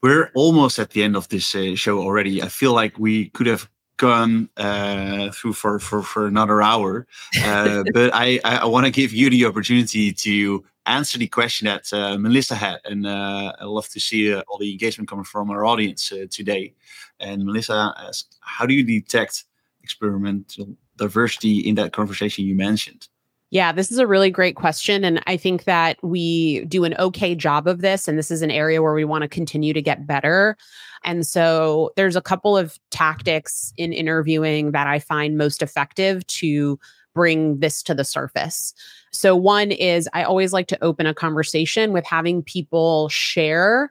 We're 0.00 0.30
almost 0.36 0.78
at 0.78 0.90
the 0.90 1.02
end 1.02 1.16
of 1.16 1.28
this 1.28 1.54
uh, 1.56 1.74
show 1.74 1.98
already. 1.98 2.40
I 2.40 2.48
feel 2.48 2.72
like 2.72 2.98
we 2.98 3.30
could 3.30 3.48
have 3.48 3.68
gone 3.98 4.48
uh, 4.56 5.30
through 5.32 5.52
for, 5.52 5.78
for, 5.78 6.02
for 6.02 6.26
another 6.26 6.62
hour. 6.62 7.06
Uh, 7.44 7.84
but 7.92 8.10
I, 8.14 8.40
I, 8.44 8.64
want 8.64 8.86
to 8.86 8.92
give 8.92 9.12
you 9.12 9.28
the 9.28 9.44
opportunity 9.44 10.12
to 10.12 10.64
answer 10.86 11.18
the 11.18 11.26
question 11.26 11.66
that 11.66 11.92
uh, 11.92 12.16
Melissa 12.16 12.54
had. 12.54 12.78
And 12.84 13.06
uh, 13.06 13.52
I 13.60 13.64
love 13.64 13.88
to 13.90 14.00
see 14.00 14.32
uh, 14.32 14.42
all 14.48 14.58
the 14.58 14.72
engagement 14.72 15.08
coming 15.08 15.24
from 15.24 15.50
our 15.50 15.66
audience 15.66 16.10
uh, 16.10 16.26
today. 16.30 16.74
And 17.20 17.44
Melissa 17.44 17.94
asked, 17.98 18.38
how 18.40 18.64
do 18.64 18.74
you 18.74 18.84
detect 18.84 19.44
experimental 19.82 20.76
diversity 20.96 21.58
in 21.58 21.74
that 21.74 21.92
conversation 21.92 22.44
you 22.44 22.54
mentioned? 22.54 23.08
Yeah, 23.50 23.72
this 23.72 23.90
is 23.90 23.98
a 23.98 24.06
really 24.06 24.30
great 24.30 24.56
question. 24.56 25.04
And 25.04 25.22
I 25.26 25.36
think 25.38 25.64
that 25.64 25.96
we 26.02 26.64
do 26.66 26.84
an 26.84 26.94
okay 26.98 27.34
job 27.34 27.66
of 27.66 27.80
this. 27.80 28.06
And 28.06 28.18
this 28.18 28.30
is 28.30 28.42
an 28.42 28.50
area 28.50 28.82
where 28.82 28.92
we 28.92 29.04
want 29.04 29.22
to 29.22 29.28
continue 29.28 29.72
to 29.72 29.80
get 29.80 30.06
better. 30.06 30.56
And 31.02 31.26
so 31.26 31.90
there's 31.96 32.16
a 32.16 32.20
couple 32.20 32.56
of 32.58 32.78
tactics 32.90 33.72
in 33.78 33.92
interviewing 33.92 34.72
that 34.72 34.86
I 34.86 34.98
find 34.98 35.38
most 35.38 35.62
effective 35.62 36.26
to 36.26 36.78
bring 37.14 37.58
this 37.60 37.82
to 37.84 37.94
the 37.94 38.04
surface. 38.04 38.74
So, 39.12 39.34
one 39.34 39.72
is 39.72 40.08
I 40.12 40.22
always 40.24 40.52
like 40.52 40.68
to 40.68 40.84
open 40.84 41.06
a 41.06 41.14
conversation 41.14 41.92
with 41.92 42.04
having 42.04 42.42
people 42.42 43.08
share 43.08 43.90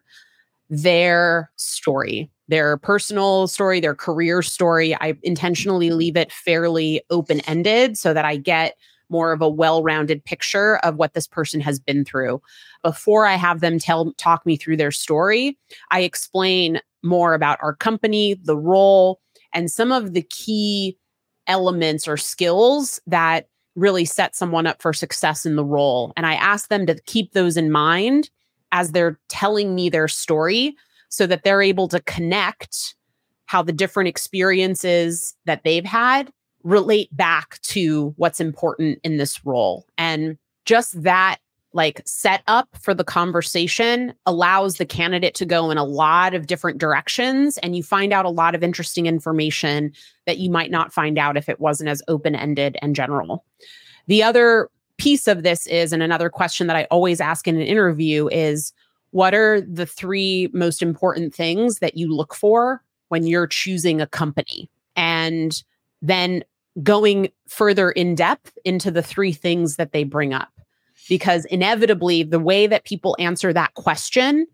their 0.70 1.51
story, 1.55 2.30
their 2.47 2.78
personal 2.78 3.47
story, 3.47 3.80
their 3.80 3.95
career 3.95 4.41
story. 4.41 4.95
I 4.95 5.16
intentionally 5.24 5.91
leave 5.91 6.18
it 6.18 6.32
fairly 6.32 7.01
open 7.10 7.41
ended 7.41 7.97
so 7.97 8.14
that 8.14 8.26
I 8.26 8.38
get 8.38 8.76
more 9.10 9.32
of 9.32 9.41
a 9.41 9.49
well-rounded 9.49 10.24
picture 10.26 10.78
of 10.78 10.95
what 10.95 11.14
this 11.14 11.28
person 11.28 11.60
has 11.62 11.80
been 11.80 12.05
through. 12.05 12.41
Before 12.84 13.26
I 13.26 13.36
have 13.36 13.60
them 13.60 13.80
tell 13.80 14.14
talk 14.14 14.45
me 14.45 14.55
through 14.55 14.78
their 14.78 14.91
story, 14.91 15.58
I 15.91 16.01
explain 16.01 16.80
more 17.03 17.34
about 17.34 17.60
our 17.62 17.76
company, 17.76 18.36
the 18.36 18.58
role, 18.58 19.20
and 19.53 19.72
some 19.72 19.91
of 19.91 20.14
the 20.14 20.24
key 20.24 20.97
elements 21.47 22.08
or 22.08 22.18
skills 22.18 22.99
that 23.08 23.47
really 23.76 24.05
set 24.05 24.36
someone 24.36 24.68
up 24.68 24.82
for 24.82 24.91
success 24.91 25.45
in 25.45 25.55
the 25.55 25.64
role. 25.64 26.12
And 26.18 26.26
I 26.26 26.34
ask 26.34 26.68
them 26.70 26.86
to 26.88 26.99
keep 27.05 27.32
those 27.32 27.58
in 27.58 27.72
mind 27.72 28.30
as 28.72 28.91
they're 28.91 29.20
telling 29.30 29.76
me 29.76 29.89
their 29.89 30.08
story 30.08 30.76
so 31.10 31.26
that 31.28 31.43
they're 31.43 31.62
able 31.62 31.88
to 31.89 32.01
connect 32.01 32.95
how 33.45 33.64
the 33.64 33.72
different 33.72 34.10
experiences 34.10 35.36
that 35.45 35.64
they've 35.64 35.86
had 35.86 36.32
relate 36.68 37.15
back 37.15 37.61
to 37.61 38.13
what's 38.18 38.41
important 38.41 38.99
in 39.03 39.15
this 39.15 39.45
role. 39.45 39.86
And 39.97 40.38
just 40.65 41.01
that 41.01 41.38
like 41.72 42.01
setup 42.05 42.68
for 42.82 42.93
the 42.93 43.05
conversation 43.05 44.13
allows 44.26 44.76
the 44.76 44.86
candidate 44.86 45.34
to 45.36 45.45
go 45.45 45.70
in 45.72 45.78
a 45.78 45.84
lot 45.86 46.34
of 46.34 46.47
different 46.47 46.78
directions 46.78 47.57
and 47.59 47.76
you 47.76 47.84
find 47.84 48.11
out 48.11 48.26
a 48.26 48.30
lot 48.30 48.53
of 48.53 48.63
interesting 48.63 49.05
information 49.05 49.93
that 50.26 50.39
you 50.39 50.49
might 50.49 50.70
not 50.70 50.91
find 50.91 51.18
out 51.18 51.38
if 51.38 51.47
it 51.47 51.61
wasn't 51.61 51.89
as 51.89 52.03
open-ended 52.09 52.78
and 52.82 52.95
general. 52.95 53.45
The 54.07 54.22
other 54.22 54.70
piece 54.97 55.26
of 55.28 55.43
this 55.43 55.68
is 55.68 55.93
and 55.93 56.03
another 56.03 56.30
question 56.30 56.68
that 56.68 56.76
I 56.76 56.84
always 56.86 57.22
ask 57.22 57.47
in 57.47 57.55
an 57.55 57.61
interview 57.61 58.28
is 58.28 58.74
what 59.11 59.34
are 59.34 59.61
the 59.61 59.86
three 59.86 60.49
most 60.51 60.82
important 60.82 61.34
things 61.34 61.80
that 61.80 61.95
you 61.95 62.13
look 62.13 62.36
for 62.36 62.84
when 63.07 63.26
you're 63.26 63.47
choosing 63.47 64.01
a 64.01 64.07
company? 64.07 64.70
And 64.97 65.63
then 66.01 66.43
going 66.84 67.30
further 67.47 67.91
in 67.91 68.15
depth 68.15 68.57
into 68.65 68.91
the 68.91 69.01
three 69.01 69.34
things 69.34 69.75
that 69.78 69.91
they 69.91 70.03
bring 70.03 70.34
up. 70.34 70.49
Because 71.09 71.45
inevitably, 71.45 72.23
the 72.23 72.39
way 72.39 72.67
that 72.67 72.84
people 72.84 73.15
answer 73.19 73.53
that 73.53 73.73
question 73.75 74.45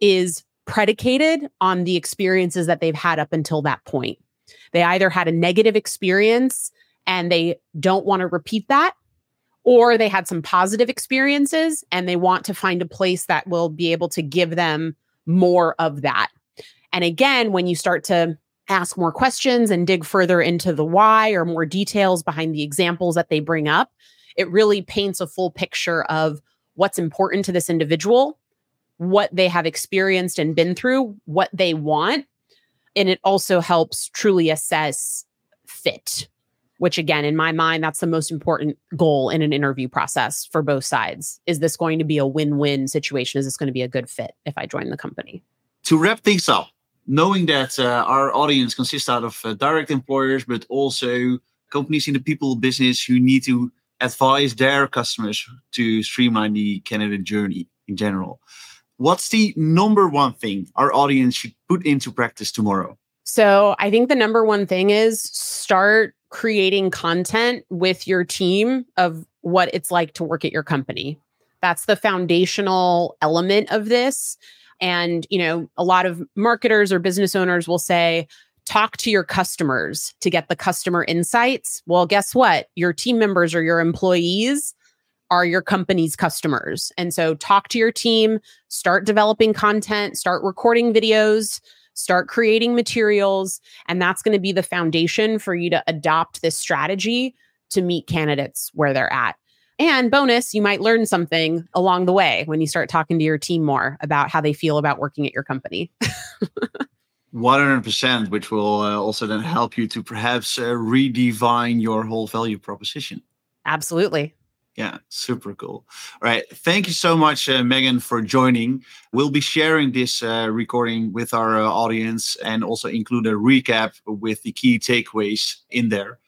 is 0.00 0.42
predicated 0.64 1.48
on 1.60 1.84
the 1.84 1.96
experiences 1.96 2.66
that 2.66 2.80
they've 2.80 2.94
had 2.94 3.18
up 3.18 3.32
until 3.32 3.62
that 3.62 3.84
point. 3.84 4.18
They 4.72 4.82
either 4.82 5.10
had 5.10 5.28
a 5.28 5.32
negative 5.32 5.76
experience 5.76 6.70
and 7.06 7.30
they 7.30 7.56
don't 7.78 8.06
want 8.06 8.20
to 8.20 8.26
repeat 8.26 8.66
that, 8.68 8.94
or 9.64 9.96
they 9.96 10.08
had 10.08 10.26
some 10.26 10.42
positive 10.42 10.88
experiences 10.88 11.84
and 11.92 12.08
they 12.08 12.16
want 12.16 12.44
to 12.46 12.54
find 12.54 12.82
a 12.82 12.86
place 12.86 13.26
that 13.26 13.46
will 13.46 13.68
be 13.68 13.92
able 13.92 14.08
to 14.10 14.22
give 14.22 14.56
them 14.56 14.96
more 15.26 15.74
of 15.78 16.02
that. 16.02 16.28
And 16.92 17.04
again, 17.04 17.52
when 17.52 17.66
you 17.66 17.76
start 17.76 18.04
to 18.04 18.36
ask 18.72 18.96
more 18.96 19.12
questions 19.12 19.70
and 19.70 19.86
dig 19.86 20.04
further 20.04 20.40
into 20.40 20.72
the 20.72 20.84
why 20.84 21.30
or 21.30 21.44
more 21.44 21.64
details 21.64 22.22
behind 22.22 22.54
the 22.54 22.62
examples 22.62 23.14
that 23.14 23.28
they 23.28 23.38
bring 23.38 23.68
up, 23.68 23.92
it 24.36 24.50
really 24.50 24.82
paints 24.82 25.20
a 25.20 25.26
full 25.26 25.50
picture 25.50 26.02
of 26.04 26.40
what's 26.74 26.98
important 26.98 27.44
to 27.44 27.52
this 27.52 27.70
individual, 27.70 28.38
what 28.96 29.28
they 29.32 29.48
have 29.48 29.66
experienced 29.66 30.38
and 30.38 30.56
been 30.56 30.74
through, 30.74 31.16
what 31.26 31.50
they 31.52 31.74
want. 31.74 32.26
And 32.96 33.08
it 33.08 33.20
also 33.24 33.60
helps 33.60 34.08
truly 34.08 34.50
assess 34.50 35.24
fit, 35.66 36.28
which, 36.78 36.98
again, 36.98 37.24
in 37.24 37.36
my 37.36 37.52
mind, 37.52 37.82
that's 37.82 38.00
the 38.00 38.06
most 38.06 38.30
important 38.30 38.78
goal 38.96 39.30
in 39.30 39.42
an 39.42 39.52
interview 39.52 39.88
process 39.88 40.46
for 40.50 40.62
both 40.62 40.84
sides. 40.84 41.40
Is 41.46 41.60
this 41.60 41.76
going 41.76 41.98
to 41.98 42.04
be 42.04 42.18
a 42.18 42.26
win 42.26 42.58
win 42.58 42.88
situation? 42.88 43.38
Is 43.38 43.46
this 43.46 43.56
going 43.56 43.68
to 43.68 43.72
be 43.72 43.82
a 43.82 43.88
good 43.88 44.10
fit 44.10 44.32
if 44.44 44.54
I 44.56 44.66
join 44.66 44.90
the 44.90 44.96
company? 44.96 45.42
To 45.84 45.98
wrap 45.98 46.20
things 46.20 46.48
up, 46.48 46.68
knowing 47.06 47.46
that 47.46 47.78
uh, 47.78 48.04
our 48.06 48.34
audience 48.34 48.74
consists 48.74 49.08
out 49.08 49.24
of 49.24 49.40
uh, 49.44 49.54
direct 49.54 49.90
employers, 49.90 50.44
but 50.44 50.64
also 50.68 51.38
companies 51.70 52.06
in 52.06 52.14
the 52.14 52.20
people 52.20 52.54
business 52.56 53.04
who 53.04 53.18
need 53.18 53.44
to 53.44 53.72
advise 54.00 54.54
their 54.54 54.86
customers 54.86 55.48
to 55.72 56.02
streamline 56.02 56.52
the 56.52 56.80
candidate 56.80 57.24
journey 57.24 57.68
in 57.88 57.96
general. 57.96 58.40
What's 58.96 59.30
the 59.30 59.54
number 59.56 60.08
one 60.08 60.34
thing 60.34 60.68
our 60.76 60.92
audience 60.92 61.34
should 61.34 61.54
put 61.68 61.84
into 61.84 62.12
practice 62.12 62.52
tomorrow? 62.52 62.98
So, 63.24 63.76
I 63.78 63.90
think 63.90 64.08
the 64.08 64.16
number 64.16 64.44
one 64.44 64.66
thing 64.66 64.90
is 64.90 65.22
start 65.22 66.14
creating 66.28 66.90
content 66.90 67.64
with 67.70 68.06
your 68.06 68.24
team 68.24 68.84
of 68.96 69.24
what 69.42 69.70
it's 69.72 69.90
like 69.90 70.14
to 70.14 70.24
work 70.24 70.44
at 70.44 70.52
your 70.52 70.62
company. 70.62 71.18
That's 71.60 71.86
the 71.86 71.96
foundational 71.96 73.16
element 73.22 73.70
of 73.70 73.88
this. 73.88 74.36
And, 74.82 75.26
you 75.30 75.38
know, 75.38 75.70
a 75.78 75.84
lot 75.84 76.04
of 76.04 76.22
marketers 76.36 76.92
or 76.92 76.98
business 76.98 77.34
owners 77.34 77.66
will 77.66 77.78
say, 77.78 78.28
talk 78.66 78.96
to 78.98 79.10
your 79.10 79.24
customers 79.24 80.14
to 80.20 80.28
get 80.28 80.48
the 80.48 80.56
customer 80.56 81.04
insights. 81.08 81.82
Well, 81.86 82.06
guess 82.06 82.34
what? 82.34 82.68
Your 82.74 82.92
team 82.92 83.18
members 83.18 83.54
or 83.54 83.62
your 83.62 83.80
employees 83.80 84.74
are 85.30 85.46
your 85.46 85.62
company's 85.62 86.14
customers. 86.14 86.92
And 86.98 87.14
so 87.14 87.34
talk 87.36 87.68
to 87.68 87.78
your 87.78 87.90
team, 87.90 88.38
start 88.68 89.06
developing 89.06 89.54
content, 89.54 90.18
start 90.18 90.42
recording 90.44 90.92
videos, 90.92 91.60
start 91.94 92.28
creating 92.28 92.74
materials. 92.74 93.60
And 93.86 94.00
that's 94.00 94.22
going 94.22 94.34
to 94.34 94.40
be 94.40 94.52
the 94.52 94.62
foundation 94.62 95.38
for 95.38 95.54
you 95.54 95.70
to 95.70 95.82
adopt 95.86 96.42
this 96.42 96.56
strategy 96.56 97.34
to 97.70 97.82
meet 97.82 98.06
candidates 98.06 98.70
where 98.74 98.92
they're 98.92 99.12
at. 99.12 99.36
And 99.78 100.10
bonus, 100.10 100.54
you 100.54 100.62
might 100.62 100.80
learn 100.80 101.06
something 101.06 101.66
along 101.74 102.06
the 102.06 102.12
way 102.12 102.44
when 102.46 102.60
you 102.60 102.66
start 102.66 102.88
talking 102.88 103.18
to 103.18 103.24
your 103.24 103.38
team 103.38 103.64
more 103.64 103.96
about 104.00 104.30
how 104.30 104.40
they 104.40 104.52
feel 104.52 104.78
about 104.78 104.98
working 104.98 105.26
at 105.26 105.32
your 105.32 105.42
company. 105.42 105.90
100%, 107.34 108.28
which 108.28 108.50
will 108.50 108.82
uh, 108.82 108.96
also 108.96 109.26
then 109.26 109.40
help 109.40 109.76
you 109.76 109.88
to 109.88 110.02
perhaps 110.02 110.58
uh, 110.58 110.62
redefine 110.64 111.80
your 111.80 112.04
whole 112.04 112.26
value 112.26 112.58
proposition. 112.58 113.22
Absolutely. 113.64 114.34
Yeah, 114.76 114.98
super 115.10 115.54
cool. 115.54 115.84
All 116.22 116.22
right. 116.22 116.44
Thank 116.50 116.86
you 116.86 116.94
so 116.94 117.14
much, 117.14 117.48
uh, 117.48 117.62
Megan, 117.62 118.00
for 118.00 118.22
joining. 118.22 118.82
We'll 119.12 119.30
be 119.30 119.40
sharing 119.40 119.92
this 119.92 120.22
uh, 120.22 120.48
recording 120.50 121.12
with 121.12 121.34
our 121.34 121.60
uh, 121.60 121.68
audience 121.68 122.36
and 122.36 122.64
also 122.64 122.88
include 122.88 123.26
a 123.26 123.32
recap 123.32 124.00
with 124.06 124.42
the 124.42 124.52
key 124.52 124.78
takeaways 124.78 125.56
in 125.68 125.90
there. 125.90 126.18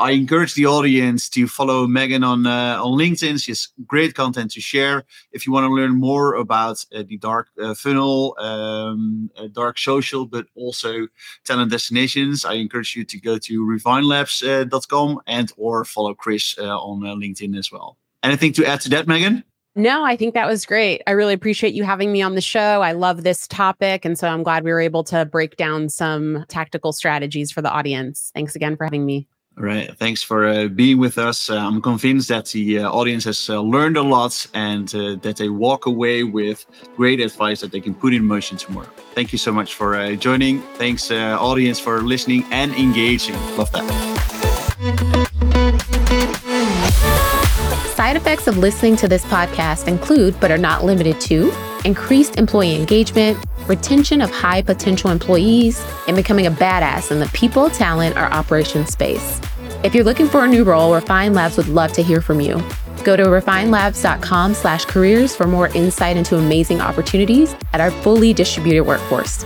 I 0.00 0.12
encourage 0.12 0.54
the 0.54 0.64
audience 0.64 1.28
to 1.28 1.46
follow 1.46 1.86
Megan 1.86 2.24
on 2.24 2.46
uh, 2.46 2.80
on 2.82 2.98
LinkedIn. 2.98 3.42
She 3.42 3.50
has 3.50 3.68
great 3.86 4.14
content 4.14 4.50
to 4.52 4.60
share. 4.60 5.04
If 5.32 5.46
you 5.46 5.52
want 5.52 5.64
to 5.64 5.74
learn 5.74 6.00
more 6.00 6.36
about 6.36 6.82
uh, 6.94 7.02
the 7.06 7.18
dark 7.18 7.48
uh, 7.60 7.74
funnel, 7.74 8.34
um, 8.38 9.30
uh, 9.36 9.48
dark 9.52 9.78
social, 9.78 10.24
but 10.24 10.46
also 10.54 11.06
talent 11.44 11.70
destinations, 11.70 12.46
I 12.46 12.54
encourage 12.54 12.96
you 12.96 13.04
to 13.04 13.20
go 13.20 13.36
to 13.36 13.66
refinelabs.com 13.66 15.16
uh, 15.18 15.20
and 15.26 15.52
or 15.58 15.84
follow 15.84 16.14
Chris 16.14 16.56
uh, 16.58 16.78
on 16.78 17.00
LinkedIn 17.00 17.58
as 17.58 17.70
well. 17.70 17.98
Anything 18.22 18.54
to 18.54 18.64
add 18.64 18.80
to 18.82 18.88
that, 18.90 19.06
Megan? 19.06 19.44
No, 19.76 20.02
I 20.02 20.16
think 20.16 20.32
that 20.32 20.48
was 20.48 20.64
great. 20.64 21.02
I 21.06 21.10
really 21.12 21.34
appreciate 21.34 21.74
you 21.74 21.84
having 21.84 22.10
me 22.10 22.22
on 22.22 22.34
the 22.34 22.40
show. 22.40 22.82
I 22.82 22.92
love 22.92 23.22
this 23.22 23.46
topic. 23.46 24.04
And 24.06 24.18
so 24.18 24.28
I'm 24.28 24.42
glad 24.42 24.64
we 24.64 24.72
were 24.72 24.80
able 24.80 25.04
to 25.04 25.26
break 25.26 25.56
down 25.56 25.90
some 25.90 26.44
tactical 26.48 26.92
strategies 26.92 27.52
for 27.52 27.62
the 27.62 27.70
audience. 27.70 28.32
Thanks 28.34 28.56
again 28.56 28.76
for 28.76 28.84
having 28.84 29.04
me. 29.06 29.28
Right. 29.60 29.94
Thanks 29.98 30.22
for 30.22 30.48
uh, 30.48 30.68
being 30.68 30.96
with 30.96 31.18
us. 31.18 31.50
Uh, 31.50 31.58
I'm 31.58 31.82
convinced 31.82 32.28
that 32.28 32.46
the 32.46 32.78
uh, 32.78 32.90
audience 32.90 33.24
has 33.24 33.50
uh, 33.50 33.60
learned 33.60 33.98
a 33.98 34.02
lot 34.02 34.46
and 34.54 34.92
uh, 34.94 35.16
that 35.16 35.36
they 35.36 35.50
walk 35.50 35.84
away 35.84 36.24
with 36.24 36.64
great 36.96 37.20
advice 37.20 37.60
that 37.60 37.70
they 37.70 37.80
can 37.80 37.94
put 37.94 38.14
in 38.14 38.24
motion 38.24 38.56
tomorrow. 38.56 38.88
Thank 39.14 39.32
you 39.32 39.38
so 39.38 39.52
much 39.52 39.74
for 39.74 39.96
uh, 39.96 40.14
joining. 40.14 40.62
Thanks, 40.76 41.10
audience, 41.10 41.78
for 41.78 42.00
listening 42.00 42.46
and 42.50 42.72
engaging. 42.72 43.34
Love 43.58 43.70
that. 43.72 45.09
Side 48.10 48.16
effects 48.16 48.48
of 48.48 48.58
listening 48.58 48.96
to 48.96 49.06
this 49.06 49.24
podcast 49.26 49.86
include, 49.86 50.34
but 50.40 50.50
are 50.50 50.58
not 50.58 50.82
limited 50.82 51.20
to, 51.20 51.52
increased 51.84 52.38
employee 52.38 52.74
engagement, 52.74 53.38
retention 53.68 54.20
of 54.20 54.32
high 54.32 54.62
potential 54.62 55.10
employees, 55.10 55.80
and 56.08 56.16
becoming 56.16 56.48
a 56.48 56.50
badass 56.50 57.12
in 57.12 57.20
the 57.20 57.28
people, 57.28 57.70
talent, 57.70 58.16
or 58.16 58.24
operations 58.24 58.90
space. 58.90 59.40
If 59.84 59.94
you're 59.94 60.02
looking 60.02 60.26
for 60.26 60.44
a 60.44 60.48
new 60.48 60.64
role, 60.64 60.92
Refine 60.92 61.34
Labs 61.34 61.56
would 61.56 61.68
love 61.68 61.92
to 61.92 62.02
hear 62.02 62.20
from 62.20 62.40
you. 62.40 62.60
Go 63.04 63.16
to 63.16 63.26
refinelabs.com 63.26 64.54
slash 64.54 64.86
careers 64.86 65.36
for 65.36 65.46
more 65.46 65.68
insight 65.68 66.16
into 66.16 66.36
amazing 66.36 66.80
opportunities 66.80 67.54
at 67.72 67.80
our 67.80 67.92
fully 67.92 68.32
distributed 68.32 68.82
workforce. 68.82 69.44